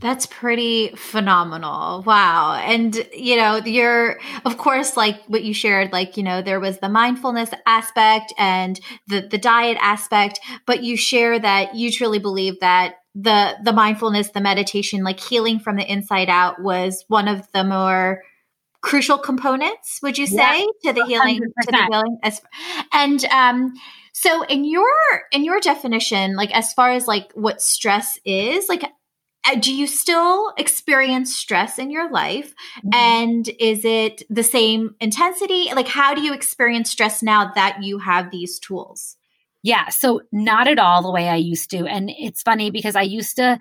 [0.00, 2.02] That's pretty phenomenal.
[2.02, 2.54] Wow.
[2.54, 6.78] And, you know, you're, of course, like what you shared, like, you know, there was
[6.78, 12.60] the mindfulness aspect and the, the diet aspect, but you share that you truly believe
[12.60, 17.50] that the the mindfulness the meditation like healing from the inside out was one of
[17.52, 18.22] the more
[18.80, 21.40] crucial components would you say yeah, to the healing 100%.
[21.40, 22.18] to the healing
[22.92, 23.72] and um
[24.12, 24.84] so in your
[25.32, 28.84] in your definition like as far as like what stress is like
[29.48, 32.94] uh, do you still experience stress in your life mm-hmm.
[32.94, 37.98] and is it the same intensity like how do you experience stress now that you
[37.98, 39.17] have these tools
[39.62, 41.86] Yeah, so not at all the way I used to.
[41.86, 43.58] And it's funny because I used to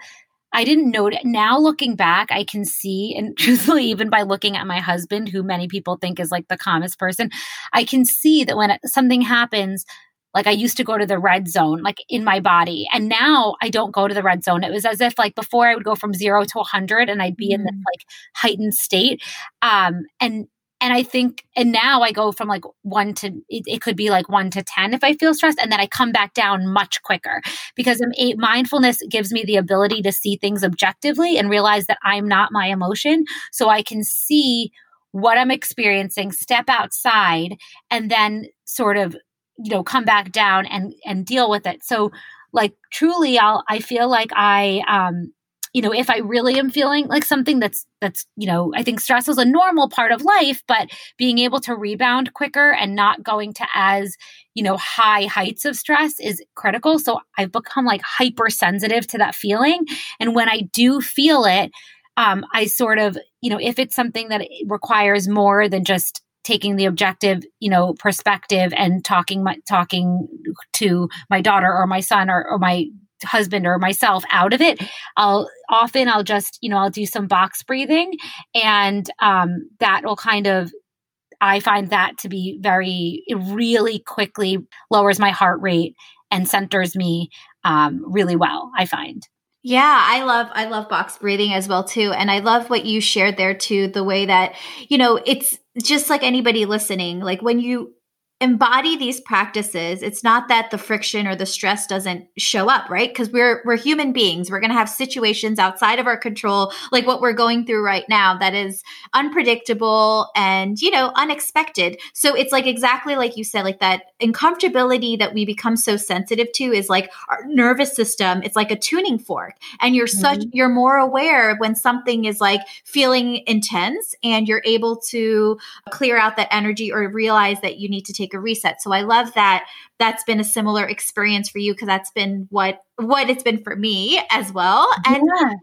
[0.53, 1.25] I didn't know it.
[1.25, 5.43] Now looking back, I can see, and truthfully, even by looking at my husband, who
[5.43, 7.29] many people think is like the calmest person,
[7.73, 9.85] I can see that when something happens,
[10.33, 12.87] like I used to go to the red zone, like in my body.
[12.93, 14.63] And now I don't go to the red zone.
[14.63, 17.37] It was as if like before I would go from zero to 100 and I'd
[17.37, 17.55] be mm.
[17.55, 17.83] in this mm.
[17.91, 18.05] like
[18.35, 19.21] heightened state.
[19.61, 20.47] Um, and
[20.79, 24.09] and I think, and now I go from like one to, it, it, could be
[24.11, 25.59] like one to 10 if I feel stressed.
[25.59, 27.41] And then I come back down much quicker
[27.75, 32.27] because I'm, mindfulness gives me the ability to see things objectively and realize that I'm
[32.27, 33.25] not my emotion.
[33.51, 34.71] So I can see
[35.11, 37.57] what I'm experiencing, step outside,
[37.89, 39.15] and then sort of,
[39.57, 41.83] you know, come back down and, and deal with it.
[41.83, 42.11] So,
[42.53, 45.33] like, truly, I'll, I feel like I, um,
[45.73, 48.99] you know if i really am feeling like something that's that's you know i think
[48.99, 53.23] stress is a normal part of life but being able to rebound quicker and not
[53.23, 54.15] going to as
[54.53, 56.97] you know high heights of stress is critical.
[56.99, 59.85] So i've become like hypersensitive to that feeling.
[60.19, 61.71] And when i do feel it
[62.17, 66.77] um, i sort of you know if it's something that requires more than just taking
[66.77, 70.27] the objective you know perspective and talking my talking
[70.73, 72.85] to my daughter or my son or, or my
[73.23, 74.81] husband or myself out of it
[75.15, 78.13] i'll often i'll just you know i'll do some box breathing
[78.53, 80.71] and um, that will kind of
[81.41, 84.57] i find that to be very it really quickly
[84.91, 85.95] lowers my heart rate
[86.31, 87.29] and centers me
[87.63, 89.27] um, really well i find.
[89.63, 93.01] Yeah, I love I love box breathing as well too and I love what you
[93.01, 94.55] shared there too the way that
[94.87, 97.93] you know it's just like anybody listening like when you
[98.39, 100.03] embody these practices.
[100.03, 103.09] It's not that the friction or the stress doesn't show up right?
[103.09, 104.51] Because we're we're human beings.
[104.51, 108.05] We're going to have situations outside of our control like what we're going through right
[108.09, 111.99] now that is unpredictable and you know unexpected.
[112.13, 116.51] So it's like exactly like you said like that uncomfortability that we become so sensitive
[116.53, 118.43] to is like our nervous system.
[118.43, 119.55] It's like a tuning fork.
[119.79, 120.21] And you're mm-hmm.
[120.21, 125.57] such you're more aware when something is like feeling intense and you're able to
[125.89, 128.81] clear out that energy or realize that you need to take take a reset.
[128.81, 129.67] So I love that
[129.99, 133.75] that's been a similar experience for you because that's been what what it's been for
[133.75, 134.89] me as well.
[135.05, 135.53] And yeah.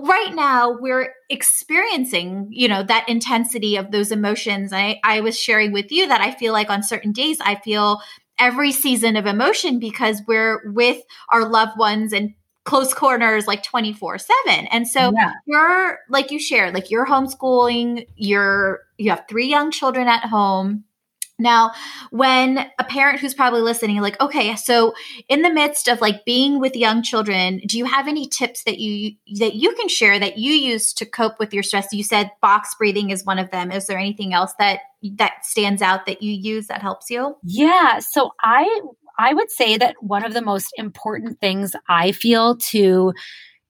[0.00, 4.72] right now we're experiencing, you know, that intensity of those emotions.
[4.72, 8.00] I I was sharing with you that I feel like on certain days I feel
[8.38, 14.18] every season of emotion because we're with our loved ones and close corners like 24
[14.18, 15.32] 7 and so yeah.
[15.46, 20.84] you're like you shared like you're homeschooling you're you have three young children at home
[21.38, 21.72] now,
[22.10, 24.94] when a parent who's probably listening, like, okay, so
[25.28, 28.78] in the midst of like being with young children, do you have any tips that
[28.78, 31.92] you that you can share that you use to cope with your stress?
[31.92, 33.72] You said box breathing is one of them.
[33.72, 34.80] Is there anything else that
[35.16, 37.36] that stands out that you use that helps you?
[37.42, 38.80] Yeah, so I
[39.18, 43.12] I would say that one of the most important things I feel to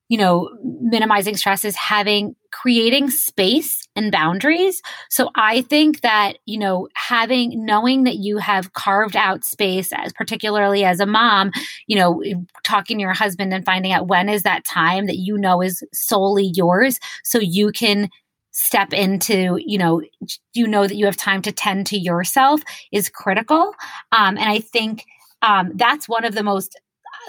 [0.09, 0.49] you know,
[0.81, 4.81] minimizing stress is having creating space and boundaries.
[5.09, 10.13] So I think that, you know, having knowing that you have carved out space as
[10.13, 11.51] particularly as a mom,
[11.87, 12.21] you know,
[12.63, 15.83] talking to your husband and finding out when is that time that you know is
[15.93, 18.09] solely yours so you can
[18.51, 20.01] step into you know
[20.53, 22.61] you know that you have time to tend to yourself
[22.91, 23.73] is critical
[24.11, 25.05] um, and i think
[25.41, 26.79] um, that's one of the most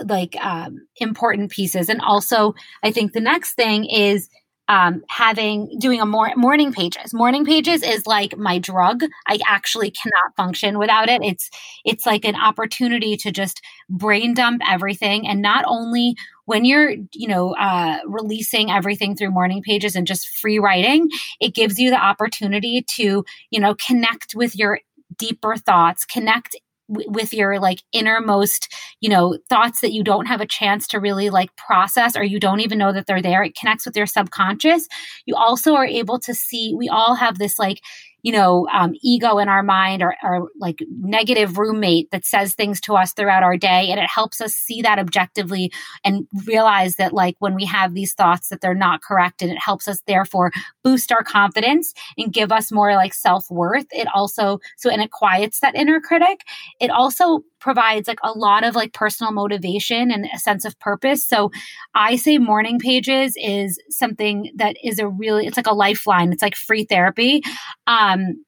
[0.05, 1.89] like um, important pieces.
[1.89, 4.29] And also, I think the next thing is
[4.67, 7.13] um, having doing a morning pages.
[7.13, 9.03] Morning pages is like my drug.
[9.29, 11.23] I actually cannot function without it.
[11.23, 11.51] It's
[11.85, 17.29] it's like an opportunity to just brain dump everything, and not only when you're you
[17.29, 21.09] know uh, releasing everything through morning pages and just free writing,
[21.41, 24.81] it gives you the opportunity to you know connect with your
[25.19, 26.57] deeper thoughts, connect
[26.89, 31.31] with your like innermost you know thoughts that you don't have a chance to really
[31.31, 33.43] like process or you don't even know that they're there.
[33.43, 34.87] It connects with your subconscious.
[35.27, 37.81] You also are able to see we all have this like
[38.25, 42.81] you know, um, ego in our mind or, or like negative roommate that says things
[42.81, 43.91] to us throughout our day.
[43.91, 45.71] And it helps us see that objectively
[46.05, 49.43] and realize that, like, when we have these thoughts, that they're not correct.
[49.43, 53.87] And it helps us, therefore, boost our confidence and give us more like self worth.
[53.91, 56.41] It also, so, and it quiets that inner critic.
[56.81, 61.27] It also provides like a lot of like personal motivation and a sense of purpose.
[61.27, 61.51] So
[61.95, 66.31] I say morning pages is something that is a really it's like a lifeline.
[66.31, 67.43] It's like free therapy.
[67.87, 68.45] Um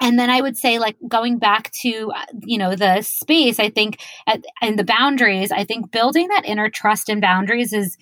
[0.00, 2.12] and then I would say, like going back to
[2.44, 5.50] you know the space, I think at, and the boundaries.
[5.50, 7.96] I think building that inner trust and boundaries is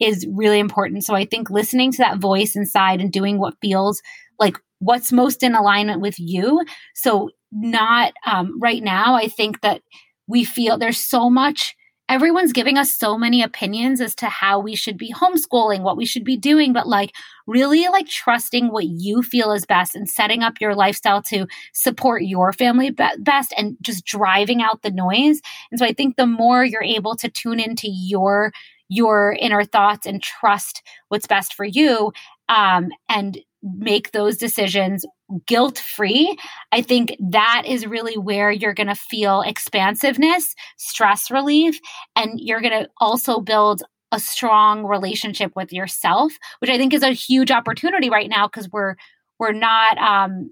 [0.00, 1.04] is really important.
[1.04, 4.02] So I think listening to that voice inside and doing what feels
[4.40, 6.64] like what's most in alignment with you.
[6.94, 9.14] So not um, right now.
[9.14, 9.82] I think that
[10.26, 11.74] we feel there's so much
[12.08, 16.06] everyone's giving us so many opinions as to how we should be homeschooling, what we
[16.06, 17.12] should be doing, but like
[17.46, 22.22] really like trusting what you feel is best and setting up your lifestyle to support
[22.22, 25.40] your family be- best and just driving out the noise.
[25.70, 28.52] And so I think the more you're able to tune into your
[28.90, 32.10] your inner thoughts and trust what's best for you
[32.48, 35.04] um, and make those decisions
[35.46, 36.36] guilt free,
[36.72, 41.78] I think that is really where you're going to feel expansiveness, stress relief,
[42.16, 43.82] and you're going to also build
[44.12, 48.68] a strong relationship with yourself, which I think is a huge opportunity right now because
[48.70, 48.96] we're
[49.38, 50.50] we're not um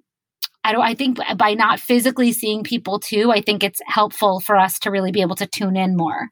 [0.62, 4.56] I don't I think by not physically seeing people too, I think it's helpful for
[4.56, 6.28] us to really be able to tune in more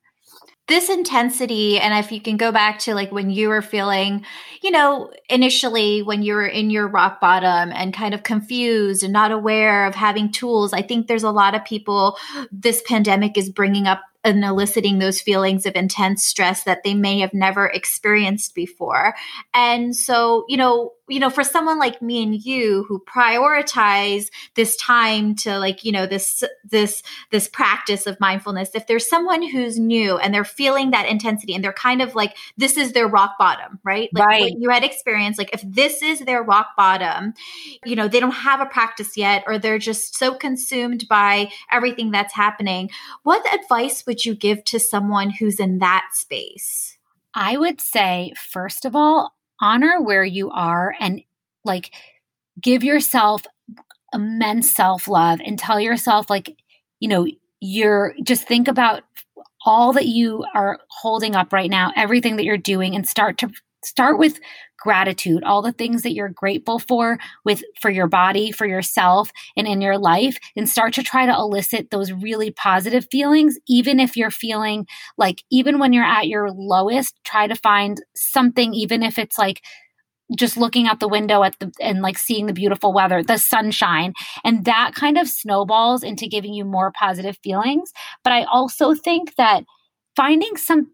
[0.67, 4.25] this intensity and if you can go back to like when you were feeling
[4.63, 9.13] you know initially when you were in your rock bottom and kind of confused and
[9.13, 12.17] not aware of having tools i think there's a lot of people
[12.51, 17.21] this pandemic is bringing up and eliciting those feelings of intense stress that they may
[17.21, 19.15] have never experienced before
[19.53, 24.75] and so you know you know, for someone like me and you who prioritize this
[24.77, 29.79] time to like, you know, this, this, this practice of mindfulness, if there's someone who's
[29.79, 33.35] new and they're feeling that intensity and they're kind of like, this is their rock
[33.39, 34.09] bottom, right?
[34.15, 34.53] Like right.
[34.59, 37.35] you had experience, like if this is their rock bottom,
[37.85, 42.13] you know, they don't have a practice yet, or they're just so consumed by everything
[42.13, 42.91] that's happening.
[43.25, 46.99] What advice would you give to someone who's in that space?
[47.35, 51.23] I would say, first of all, honor where you are and
[51.65, 51.93] like
[52.61, 53.45] give yourself
[54.13, 56.57] immense self love and tell yourself, like,
[57.01, 57.27] you know,
[57.61, 59.03] you're just think about
[59.67, 63.51] all that you are holding up right now, everything that you're doing, and start to
[63.85, 64.39] start with
[64.79, 69.67] gratitude all the things that you're grateful for with for your body for yourself and
[69.67, 74.17] in your life and start to try to elicit those really positive feelings even if
[74.17, 79.19] you're feeling like even when you're at your lowest try to find something even if
[79.19, 79.63] it's like
[80.37, 84.13] just looking out the window at the and like seeing the beautiful weather the sunshine
[84.43, 87.93] and that kind of snowballs into giving you more positive feelings.
[88.23, 89.65] But i also think that
[90.17, 90.91] finding some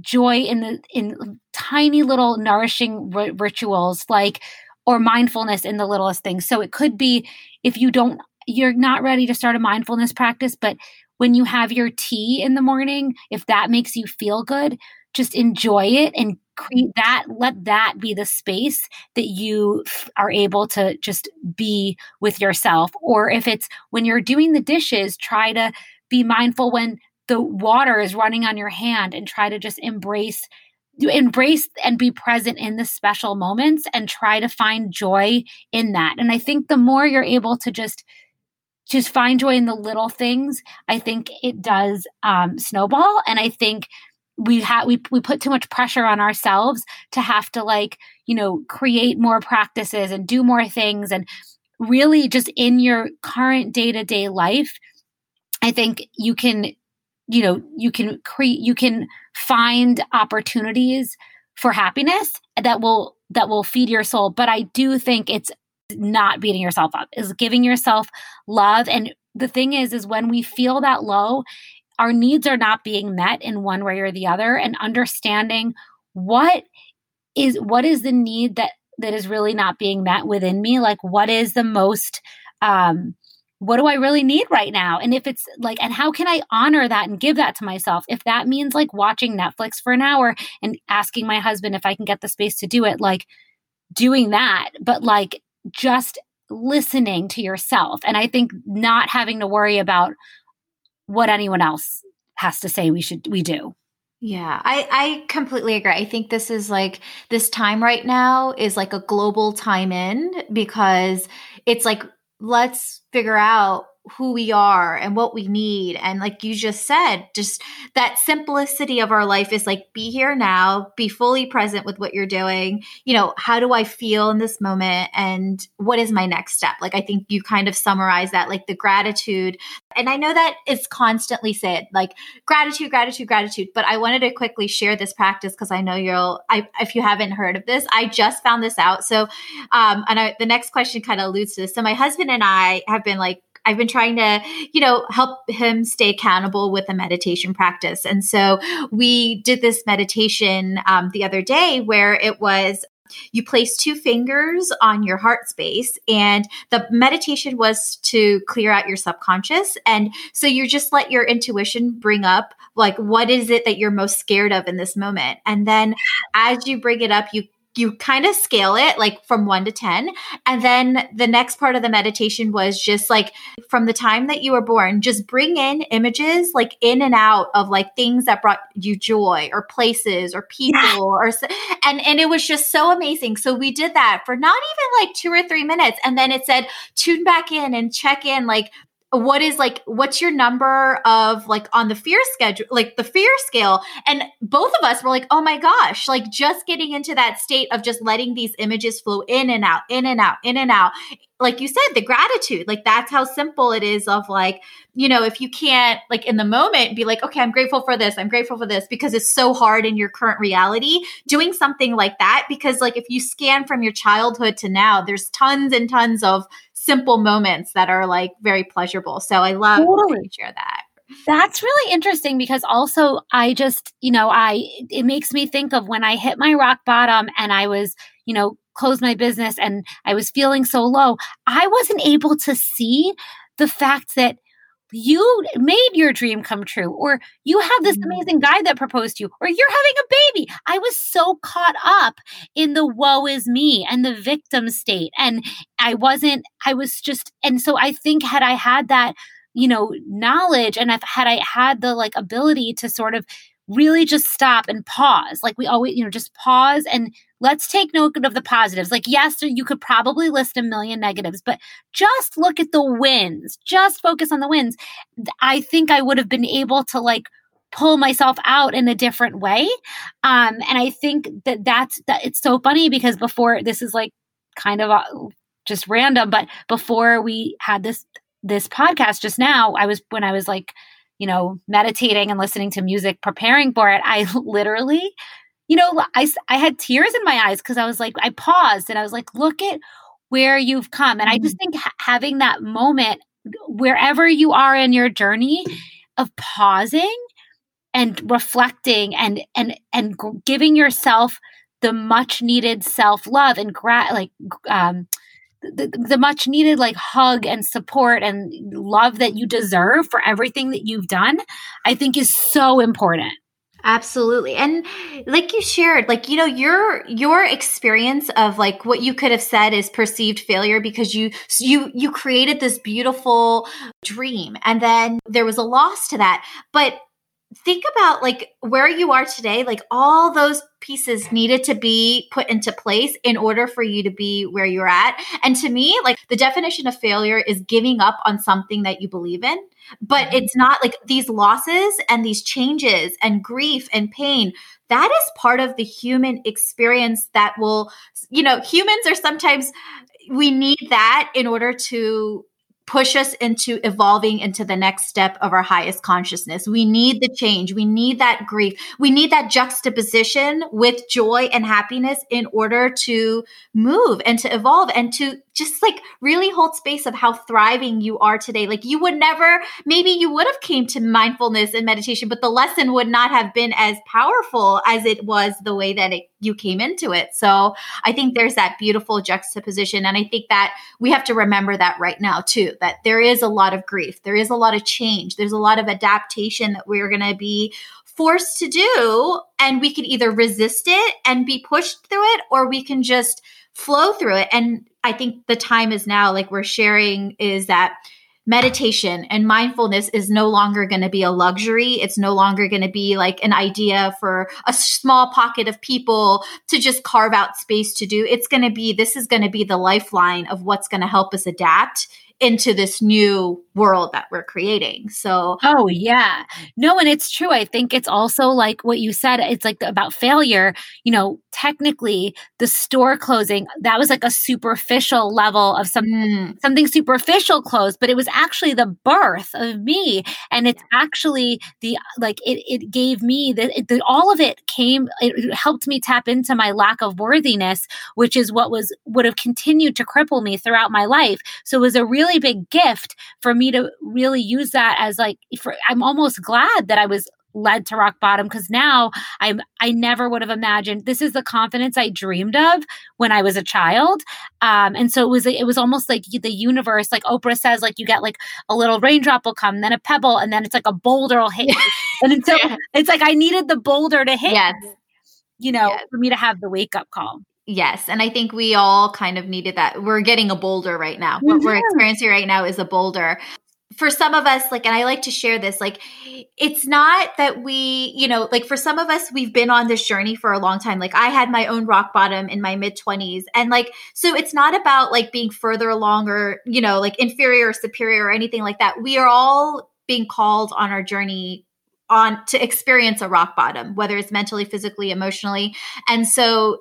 [0.00, 4.40] joy in the in tiny little nourishing r- rituals like
[4.86, 6.46] or mindfulness in the littlest things.
[6.46, 7.26] So it could be
[7.62, 10.76] if you don't you're not ready to start a mindfulness practice but
[11.18, 14.78] when you have your tea in the morning if that makes you feel good
[15.14, 19.82] just enjoy it and create that let that be the space that you
[20.16, 22.90] are able to just be with yourself.
[23.02, 25.72] Or if it's when you're doing the dishes try to
[26.10, 26.98] be mindful when
[27.28, 30.42] the water is running on your hand and try to just embrace
[30.98, 36.16] embrace and be present in the special moments and try to find joy in that.
[36.18, 38.04] And i think the more you're able to just
[38.88, 43.22] just find joy in the little things i think it does um, snowball.
[43.26, 43.88] And i think
[44.36, 48.34] we have we, we put too much pressure on ourselves to have to like you
[48.34, 51.10] know create more practices and do more things.
[51.10, 51.26] And
[51.80, 54.72] really just in your current day-to-day life
[55.60, 56.72] i think you can
[57.28, 59.06] you know you can create you can
[59.36, 61.16] find opportunities
[61.56, 64.30] for happiness that will that will feed your soul.
[64.30, 65.50] But i do think it's
[65.92, 68.08] not beating yourself up is giving yourself
[68.46, 68.88] love.
[68.88, 71.44] And the thing is is when we feel that low
[71.98, 74.56] our needs are not being met in one way or the other.
[74.56, 75.74] And understanding
[76.12, 76.64] what
[77.36, 81.02] is what is the need that that is really not being met within me like
[81.02, 82.20] what is the most
[82.62, 83.14] um
[83.64, 84.98] what do I really need right now?
[84.98, 88.04] And if it's like, and how can I honor that and give that to myself?
[88.08, 91.94] If that means like watching Netflix for an hour and asking my husband if I
[91.94, 93.26] can get the space to do it, like
[93.92, 96.18] doing that, but like just
[96.50, 98.00] listening to yourself.
[98.04, 100.12] And I think not having to worry about
[101.06, 102.02] what anyone else
[102.34, 103.74] has to say we should, we do.
[104.20, 105.92] Yeah, I, I completely agree.
[105.92, 107.00] I think this is like
[107.30, 111.28] this time right now is like a global time in because
[111.66, 112.04] it's like
[112.40, 113.84] let's figure out
[114.18, 115.96] who we are and what we need.
[115.96, 117.62] And like you just said, just
[117.94, 122.12] that simplicity of our life is like be here now, be fully present with what
[122.12, 122.82] you're doing.
[123.04, 125.08] You know, how do I feel in this moment?
[125.14, 126.74] And what is my next step?
[126.82, 129.56] Like, I think you kind of summarize that, like the gratitude.
[129.96, 132.12] And I know that it's constantly said, like
[132.44, 133.68] gratitude, gratitude, gratitude.
[133.74, 137.00] But I wanted to quickly share this practice because I know you'll, I, if you
[137.00, 139.04] haven't heard of this, I just found this out.
[139.04, 139.22] So,
[139.72, 141.74] um, and I, the next question kind of alludes to this.
[141.74, 144.42] So, my husband and I have been like, I've been trying to,
[144.72, 148.04] you know, help him stay accountable with a meditation practice.
[148.04, 148.60] And so
[148.90, 152.84] we did this meditation um, the other day where it was
[153.32, 158.88] you place two fingers on your heart space and the meditation was to clear out
[158.88, 163.64] your subconscious and so you just let your intuition bring up like what is it
[163.66, 165.94] that you're most scared of in this moment and then
[166.34, 167.44] as you bring it up you
[167.76, 170.10] you kind of scale it like from one to 10.
[170.46, 173.32] And then the next part of the meditation was just like
[173.68, 177.48] from the time that you were born, just bring in images like in and out
[177.54, 180.98] of like things that brought you joy or places or people yeah.
[180.98, 181.32] or,
[181.84, 183.36] and, and it was just so amazing.
[183.36, 185.98] So we did that for not even like two or three minutes.
[186.04, 188.70] And then it said, tune back in and check in like
[189.18, 193.30] what is like what's your number of like on the fear schedule like the fear
[193.38, 193.82] scale?
[194.06, 197.68] And both of us were like oh my gosh like just getting into that state
[197.72, 200.92] of just letting these images flow in and out in and out in and out.
[201.40, 204.62] Like you said the gratitude like that's how simple it is of like
[204.94, 207.96] you know if you can't like in the moment be like okay i'm grateful for
[207.96, 211.96] this i'm grateful for this because it's so hard in your current reality doing something
[211.96, 215.90] like that because like if you scan from your childhood to now there's tons and
[215.90, 216.46] tons of
[216.84, 219.20] simple moments that are like very pleasurable.
[219.20, 220.30] So I love totally.
[220.32, 220.82] share that.
[221.26, 225.88] That's really interesting because also I just, you know, I it makes me think of
[225.88, 227.94] when I hit my rock bottom and I was,
[228.26, 231.16] you know, closed my business and I was feeling so low.
[231.46, 233.14] I wasn't able to see
[233.58, 234.38] the fact that
[234.96, 238.12] you made your dream come true or you have this mm-hmm.
[238.12, 241.74] amazing guy that proposed to you or you're having a baby i was so caught
[241.84, 242.14] up
[242.54, 245.44] in the woe is me and the victim state and
[245.80, 249.14] i wasn't i was just and so i think had i had that
[249.52, 253.26] you know knowledge and if had i had the like ability to sort of
[253.66, 257.12] really just stop and pause like we always you know just pause and
[257.44, 258.90] let's take note of the positives.
[258.90, 261.60] Like, yes, you could probably list a million negatives, but
[261.92, 263.58] just look at the wins.
[263.66, 264.76] Just focus on the wins.
[265.42, 267.26] I think I would have been able to like
[267.70, 269.68] pull myself out in a different way.
[270.22, 272.24] Um, and I think that that's that.
[272.24, 274.12] It's so funny because before this is like
[274.56, 275.04] kind of uh,
[275.66, 278.06] just random, but before we had this
[278.42, 280.72] this podcast just now, I was when I was like
[281.18, 285.14] you know meditating and listening to music preparing for it i literally
[285.68, 288.90] you know, I, I had tears in my eyes because I was like, I paused
[288.90, 289.80] and I was like, look at
[290.28, 291.20] where you've come.
[291.20, 291.70] And I just mm-hmm.
[291.72, 293.20] think ha- having that moment,
[293.68, 295.64] wherever you are in your journey,
[296.16, 297.16] of pausing
[297.92, 301.38] and reflecting and and and giving yourself
[301.80, 304.30] the much needed self love and gra- like
[304.68, 305.06] um
[305.62, 310.70] the, the much needed like hug and support and love that you deserve for everything
[310.70, 311.38] that you've done
[311.86, 313.32] i think is so important
[313.86, 314.54] Absolutely.
[314.56, 314.86] And
[315.26, 319.42] like you shared, like, you know, your your experience of like what you could have
[319.42, 321.30] said is perceived failure because you
[321.60, 323.68] you you created this beautiful
[324.02, 326.46] dream and then there was a loss to that.
[326.72, 326.94] But
[327.56, 332.48] think about like where you are today, like all those pieces needed to be put
[332.48, 335.22] into place in order for you to be where you're at.
[335.42, 339.08] And to me, like the definition of failure is giving up on something that you
[339.08, 339.56] believe in.
[340.00, 340.36] But mm-hmm.
[340.36, 344.52] it's not like these losses and these changes and grief and pain.
[344.88, 347.90] That is part of the human experience that will,
[348.28, 349.72] you know, humans are sometimes,
[350.30, 352.44] we need that in order to
[352.86, 356.68] push us into evolving into the next step of our highest consciousness.
[356.68, 357.72] We need the change.
[357.72, 358.74] We need that grief.
[358.98, 364.90] We need that juxtaposition with joy and happiness in order to move and to evolve
[364.94, 368.66] and to just like really hold space of how thriving you are today.
[368.66, 372.50] Like you would never, maybe you would have came to mindfulness and meditation, but the
[372.50, 376.54] lesson would not have been as powerful as it was the way that it, you
[376.54, 377.34] came into it.
[377.34, 377.74] So
[378.04, 380.06] I think there's that beautiful juxtaposition.
[380.06, 383.42] And I think that we have to remember that right now too, that there is
[383.42, 384.22] a lot of grief.
[384.22, 385.36] There is a lot of change.
[385.36, 387.72] There's a lot of adaptation that we're going to be
[388.04, 389.40] forced to do.
[389.58, 393.42] And we can either resist it and be pushed through it, or we can just
[393.72, 394.48] flow through it.
[394.52, 397.94] And I think the time is now, like we're sharing, is that
[398.46, 401.94] meditation and mindfulness is no longer going to be a luxury.
[401.94, 406.44] It's no longer going to be like an idea for a small pocket of people
[406.68, 408.26] to just carve out space to do.
[408.28, 411.06] It's going to be, this is going to be the lifeline of what's going to
[411.06, 412.08] help us adapt
[412.40, 415.08] into this new world that we're creating.
[415.08, 416.44] So, oh, yeah.
[416.76, 417.50] No, and it's true.
[417.50, 420.74] I think it's also like what you said, it's like about failure.
[421.04, 426.60] You know, technically, the store closing, that was like a superficial level of some, mm.
[426.60, 430.22] something superficial closed, but it was actually the birth of me.
[430.50, 435.08] And it's actually the, like, it, it gave me that the all of it came,
[435.20, 439.36] it helped me tap into my lack of worthiness, which is what was, would have
[439.36, 441.40] continued to cripple me throughout my life.
[441.64, 445.18] So it was a real really big gift for me to really use that as
[445.18, 449.10] like for I'm almost glad that I was led to rock bottom because now
[449.40, 452.84] I'm I never would have imagined this is the confidence I dreamed of
[453.16, 454.22] when I was a child.
[454.60, 457.98] Um, and so it was it was almost like the universe, like Oprah says, like
[457.98, 460.86] you get like a little raindrop will come, then a pebble, and then it's like
[460.86, 461.74] a boulder will hit.
[462.22, 462.76] and until yeah.
[462.92, 464.52] it's like I needed the boulder to hit.
[464.52, 464.74] Yes.
[465.60, 466.02] You know, yes.
[466.10, 467.40] for me to have the wake up call.
[467.66, 468.08] Yes.
[468.08, 470.02] And I think we all kind of needed that.
[470.02, 471.38] We're getting a boulder right now.
[471.40, 473.38] What we're experiencing right now is a boulder
[473.96, 476.00] for some of us like and i like to share this like
[476.56, 480.06] it's not that we you know like for some of us we've been on this
[480.06, 482.96] journey for a long time like i had my own rock bottom in my mid
[482.96, 487.18] 20s and like so it's not about like being further along or you know like
[487.18, 491.64] inferior or superior or anything like that we are all being called on our journey
[492.10, 495.74] on to experience a rock bottom whether it's mentally physically emotionally
[496.08, 496.78] and so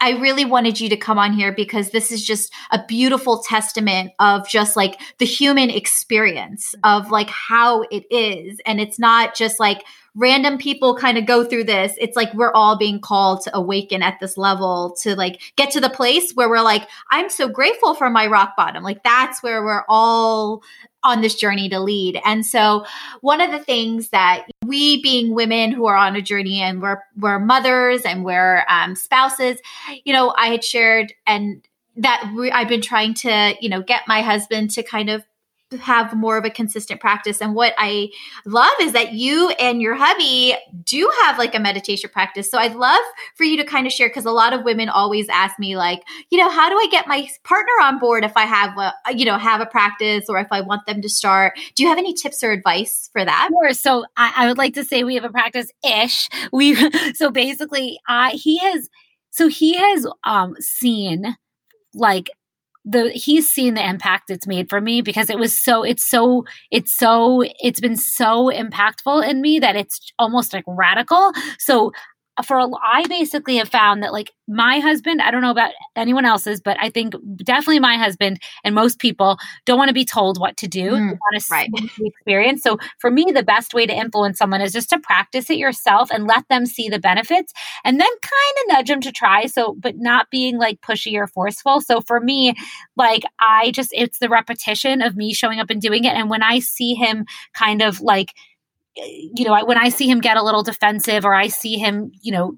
[0.00, 4.12] I really wanted you to come on here because this is just a beautiful testament
[4.18, 8.60] of just like the human experience of like how it is.
[8.64, 9.84] And it's not just like
[10.14, 11.94] random people kind of go through this.
[11.98, 15.80] It's like we're all being called to awaken at this level to like get to
[15.80, 18.82] the place where we're like, I'm so grateful for my rock bottom.
[18.82, 20.62] Like that's where we're all
[21.04, 22.20] on this journey to lead.
[22.24, 22.84] And so
[23.20, 27.02] one of the things that we being women who are on a journey and we're
[27.16, 29.58] we're mothers and we're um, spouses,
[30.04, 31.66] you know, I had shared and
[31.96, 35.24] that we, I've been trying to, you know, get my husband to kind of
[35.80, 37.40] have more of a consistent practice.
[37.40, 38.08] And what I
[38.46, 42.50] love is that you and your hubby do have like a meditation practice.
[42.50, 43.02] So I'd love
[43.36, 46.02] for you to kind of share because a lot of women always ask me like,
[46.30, 49.24] you know, how do I get my partner on board if I have a, you
[49.24, 51.58] know, have a practice or if I want them to start?
[51.74, 53.50] Do you have any tips or advice for that?
[53.50, 53.72] Sure.
[53.74, 56.28] So I, I would like to say we have a practice ish.
[56.52, 56.74] We
[57.14, 58.88] so basically, uh, he has
[59.30, 61.36] so he has um seen
[61.94, 62.30] like
[62.84, 66.44] the he's seen the impact it's made for me because it was so it's so
[66.70, 71.32] it's so it's been so impactful in me that it's almost like radical.
[71.58, 71.92] So
[72.44, 76.60] for I basically have found that like my husband, I don't know about anyone else's,
[76.60, 80.56] but I think definitely my husband and most people don't want to be told what
[80.58, 80.90] to do.
[80.90, 81.70] Mm, want to right.
[81.72, 82.62] the experience.
[82.62, 86.10] So for me, the best way to influence someone is just to practice it yourself
[86.10, 87.52] and let them see the benefits
[87.84, 89.46] and then kind of nudge them to try.
[89.46, 91.80] So, but not being like pushy or forceful.
[91.80, 92.54] So for me,
[92.96, 96.14] like I just, it's the repetition of me showing up and doing it.
[96.14, 98.32] And when I see him kind of like,
[99.34, 102.32] you know, when I see him get a little defensive or I see him, you
[102.32, 102.54] know,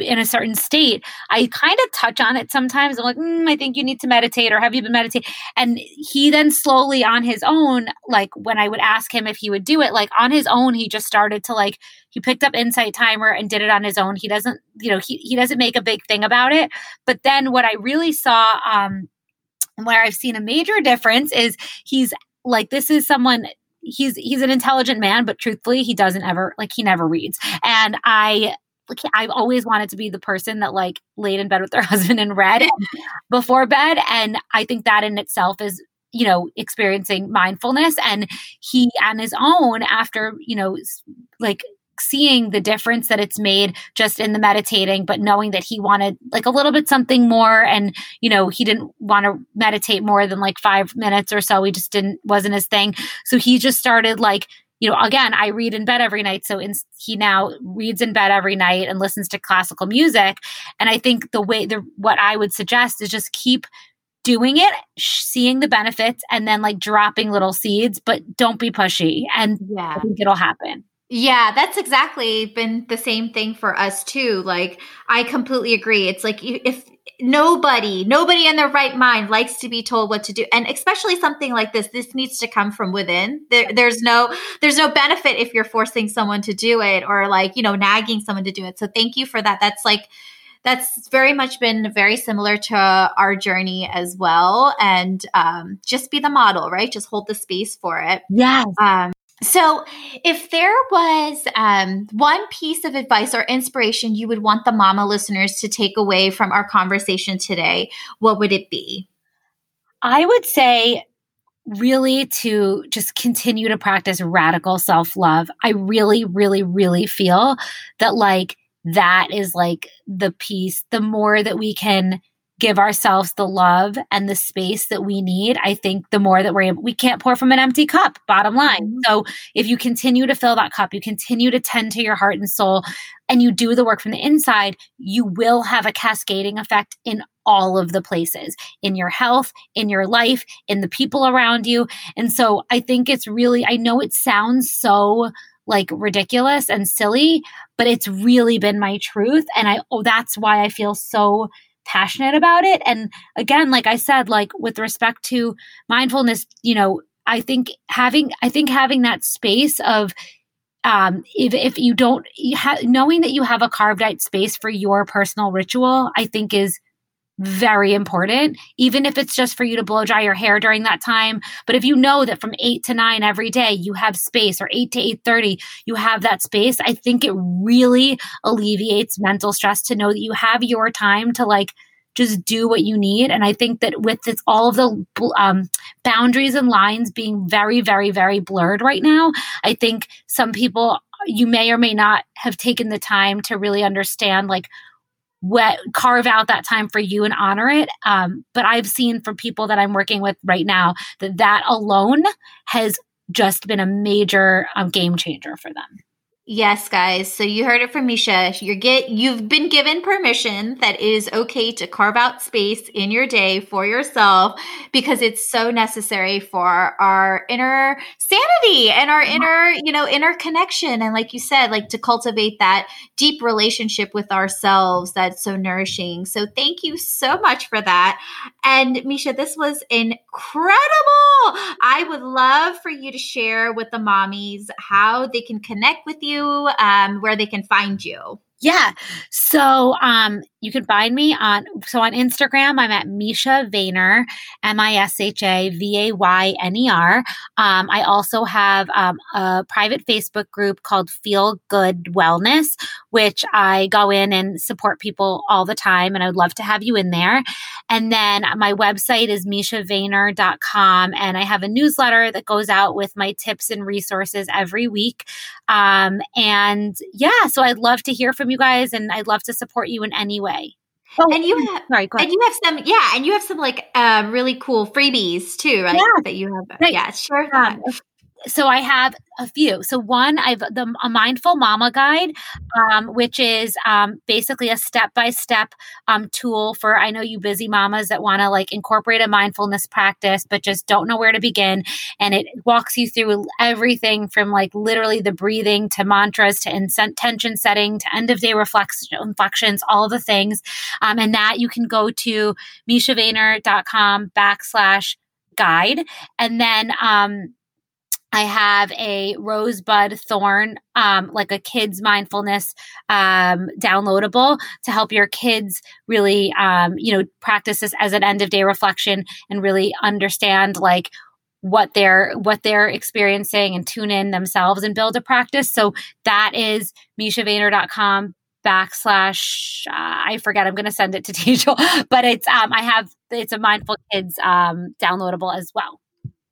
[0.00, 2.98] in a certain state, I kind of touch on it sometimes.
[2.98, 5.28] I'm like, mm, I think you need to meditate, or have you been meditating?
[5.56, 9.50] And he then slowly on his own, like when I would ask him if he
[9.50, 11.78] would do it, like on his own, he just started to like,
[12.10, 14.14] he picked up Insight Timer and did it on his own.
[14.14, 16.70] He doesn't, you know, he, he doesn't make a big thing about it.
[17.04, 19.08] But then what I really saw, um,
[19.82, 22.14] where I've seen a major difference is he's
[22.44, 23.46] like, this is someone
[23.82, 27.38] he's he's an intelligent man, but truthfully, he doesn't ever like he never reads.
[27.64, 28.54] And I
[28.88, 31.82] like I've always wanted to be the person that like laid in bed with their
[31.92, 32.62] husband and read
[33.30, 33.98] before bed.
[34.08, 38.28] And I think that in itself is you know experiencing mindfulness and
[38.60, 40.76] he on his own after you know
[41.40, 41.62] like
[42.00, 46.16] seeing the difference that it's made just in the meditating, but knowing that he wanted
[46.32, 47.64] like a little bit something more.
[47.64, 51.62] And, you know, he didn't want to meditate more than like five minutes or so.
[51.62, 52.94] He just didn't, wasn't his thing.
[53.24, 54.48] So he just started like,
[54.80, 56.44] you know, again, I read in bed every night.
[56.44, 60.38] So in, he now reads in bed every night and listens to classical music.
[60.80, 63.66] And I think the way, the, what I would suggest is just keep
[64.24, 69.24] doing it, seeing the benefits, and then like dropping little seeds, but don't be pushy.
[69.36, 69.94] And yeah.
[69.96, 70.84] I think it'll happen.
[71.14, 74.42] Yeah, that's exactly been the same thing for us too.
[74.46, 76.08] Like, I completely agree.
[76.08, 76.88] It's like if
[77.20, 81.16] nobody, nobody in their right mind likes to be told what to do, and especially
[81.16, 83.44] something like this, this needs to come from within.
[83.50, 87.56] There, there's no, there's no benefit if you're forcing someone to do it or like
[87.56, 88.78] you know nagging someone to do it.
[88.78, 89.58] So thank you for that.
[89.60, 90.08] That's like
[90.64, 94.74] that's very much been very similar to our journey as well.
[94.80, 96.90] And um, just be the model, right?
[96.90, 98.22] Just hold the space for it.
[98.30, 98.64] Yeah.
[98.80, 99.12] Um,
[99.42, 99.84] so,
[100.24, 105.06] if there was um, one piece of advice or inspiration you would want the mama
[105.06, 107.90] listeners to take away from our conversation today,
[108.20, 109.08] what would it be?
[110.00, 111.04] I would say
[111.66, 115.48] really to just continue to practice radical self love.
[115.62, 117.56] I really, really, really feel
[117.98, 122.20] that like that is like the piece, the more that we can
[122.62, 126.54] give ourselves the love and the space that we need, I think the more that
[126.54, 128.86] we're able, we can't pour from an empty cup, bottom line.
[128.86, 128.98] Mm-hmm.
[129.04, 129.24] So
[129.56, 132.48] if you continue to fill that cup, you continue to tend to your heart and
[132.48, 132.84] soul,
[133.28, 137.24] and you do the work from the inside, you will have a cascading effect in
[137.44, 141.88] all of the places in your health, in your life, in the people around you.
[142.16, 145.32] And so I think it's really, I know it sounds so
[145.66, 147.42] like ridiculous and silly,
[147.76, 149.46] but it's really been my truth.
[149.56, 151.48] And I, oh, that's why I feel so
[151.84, 152.82] passionate about it.
[152.86, 155.56] And again, like I said, like with respect to
[155.88, 160.12] mindfulness, you know, I think having, I think having that space of,
[160.84, 164.56] um, if, if you don't you ha- knowing that you have a carved out space
[164.56, 166.80] for your personal ritual, I think is
[167.42, 171.02] very important, even if it's just for you to blow dry your hair during that
[171.04, 171.40] time.
[171.66, 174.68] But if you know that from eight to nine every day you have space, or
[174.72, 179.82] eight to eight thirty you have that space, I think it really alleviates mental stress
[179.82, 181.72] to know that you have your time to like
[182.14, 183.30] just do what you need.
[183.30, 185.70] And I think that with this, all of the um,
[186.04, 189.32] boundaries and lines being very, very, very blurred right now,
[189.64, 193.82] I think some people you may or may not have taken the time to really
[193.82, 194.68] understand like
[195.42, 197.88] what carve out that time for you and honor it.
[198.06, 202.22] Um, but i've seen from people that i'm working with right now that that alone
[202.66, 202.98] has
[203.30, 205.98] just been a major um, game changer for them
[206.54, 207.32] Yes, guys.
[207.32, 208.52] So you heard it from Misha.
[208.60, 213.10] You get you've been given permission that it is okay to carve out space in
[213.10, 214.60] your day for yourself
[214.92, 219.32] because it's so necessary for our inner sanity and our uh-huh.
[219.34, 222.86] inner, you know, inner connection and like you said, like to cultivate that
[223.16, 226.26] deep relationship with ourselves that's so nourishing.
[226.26, 228.20] So thank you so much for that.
[228.62, 230.76] And Misha, this was incredible.
[231.80, 236.22] I would love for you to share with the mommies how they can connect with
[236.22, 236.41] you
[236.78, 238.40] um, where they can find you.
[238.60, 238.92] Yeah.
[239.30, 242.78] So um, you can find me on so on Instagram.
[242.78, 244.24] I'm at Misha Vayner,
[244.62, 247.18] M I S H A V A Y N E R.
[247.58, 252.76] Um, I also have um, a private Facebook group called Feel Good Wellness,
[253.10, 256.62] which I go in and support people all the time, and I would love to
[256.62, 257.42] have you in there.
[257.90, 263.16] And then my website is mishavayner.com, and I have a newsletter that goes out with
[263.16, 265.24] my tips and resources every week.
[265.66, 269.52] Um, and yeah, so I'd love to hear from you guys, and I'd love to
[269.52, 270.51] support you in any way.
[271.18, 273.84] Oh, and you have, sorry, and you have some, yeah, and you have some like
[273.94, 275.94] uh, really cool freebies too, right?
[275.94, 276.22] Yeah.
[276.24, 276.92] That you have, right.
[276.92, 277.54] yeah, sure.
[277.54, 277.82] Um,
[278.46, 279.82] so I have a few.
[279.82, 282.32] So one, I've the a mindful mama guide,
[282.76, 285.74] um, which is um, basically a step by step
[286.32, 290.44] tool for I know you busy mamas that want to like incorporate a mindfulness practice,
[290.48, 291.84] but just don't know where to begin.
[292.20, 297.56] And it walks you through everything from like literally the breathing to mantras to intention
[297.56, 300.62] setting to end of day reflections, all the things.
[301.00, 302.54] Um, and that you can go to
[302.88, 305.16] mishavayner.com backslash
[305.56, 306.04] guide.
[306.38, 307.54] And then um,
[308.32, 312.74] I have a rosebud thorn, um, like a kids mindfulness
[313.08, 318.40] um, downloadable to help your kids really, um, you know, practice this as an end
[318.40, 321.10] of day reflection and really understand like
[321.60, 325.72] what they're what they're experiencing and tune in themselves and build a practice.
[325.72, 325.92] So
[326.24, 331.76] that is mishavayner.com backslash uh, I forget I'm going to send it to Teachel,
[332.10, 336.00] but it's um I have it's a mindful kids um downloadable as well.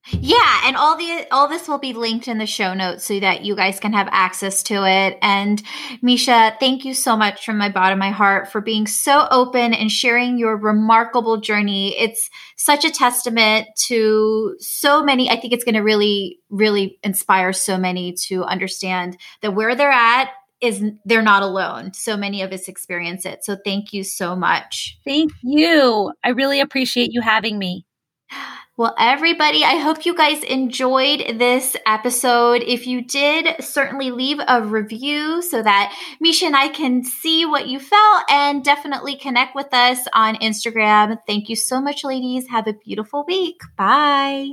[0.09, 3.45] Yeah, and all the all this will be linked in the show notes so that
[3.45, 5.19] you guys can have access to it.
[5.21, 5.63] And
[6.01, 9.75] Misha, thank you so much from my bottom of my heart for being so open
[9.75, 11.95] and sharing your remarkable journey.
[11.99, 15.29] It's such a testament to so many.
[15.29, 19.93] I think it's going to really really inspire so many to understand that where they're
[19.93, 20.31] at
[20.63, 21.93] is they're not alone.
[21.93, 23.45] So many of us experience it.
[23.45, 24.99] So thank you so much.
[25.05, 26.13] Thank you.
[26.25, 27.85] I really appreciate you having me.
[28.81, 32.63] Well, everybody, I hope you guys enjoyed this episode.
[32.63, 37.69] If you did, certainly leave a review so that Misha and I can see what
[37.69, 41.19] you felt and definitely connect with us on Instagram.
[41.27, 42.49] Thank you so much, ladies.
[42.49, 43.61] Have a beautiful week.
[43.77, 44.53] Bye.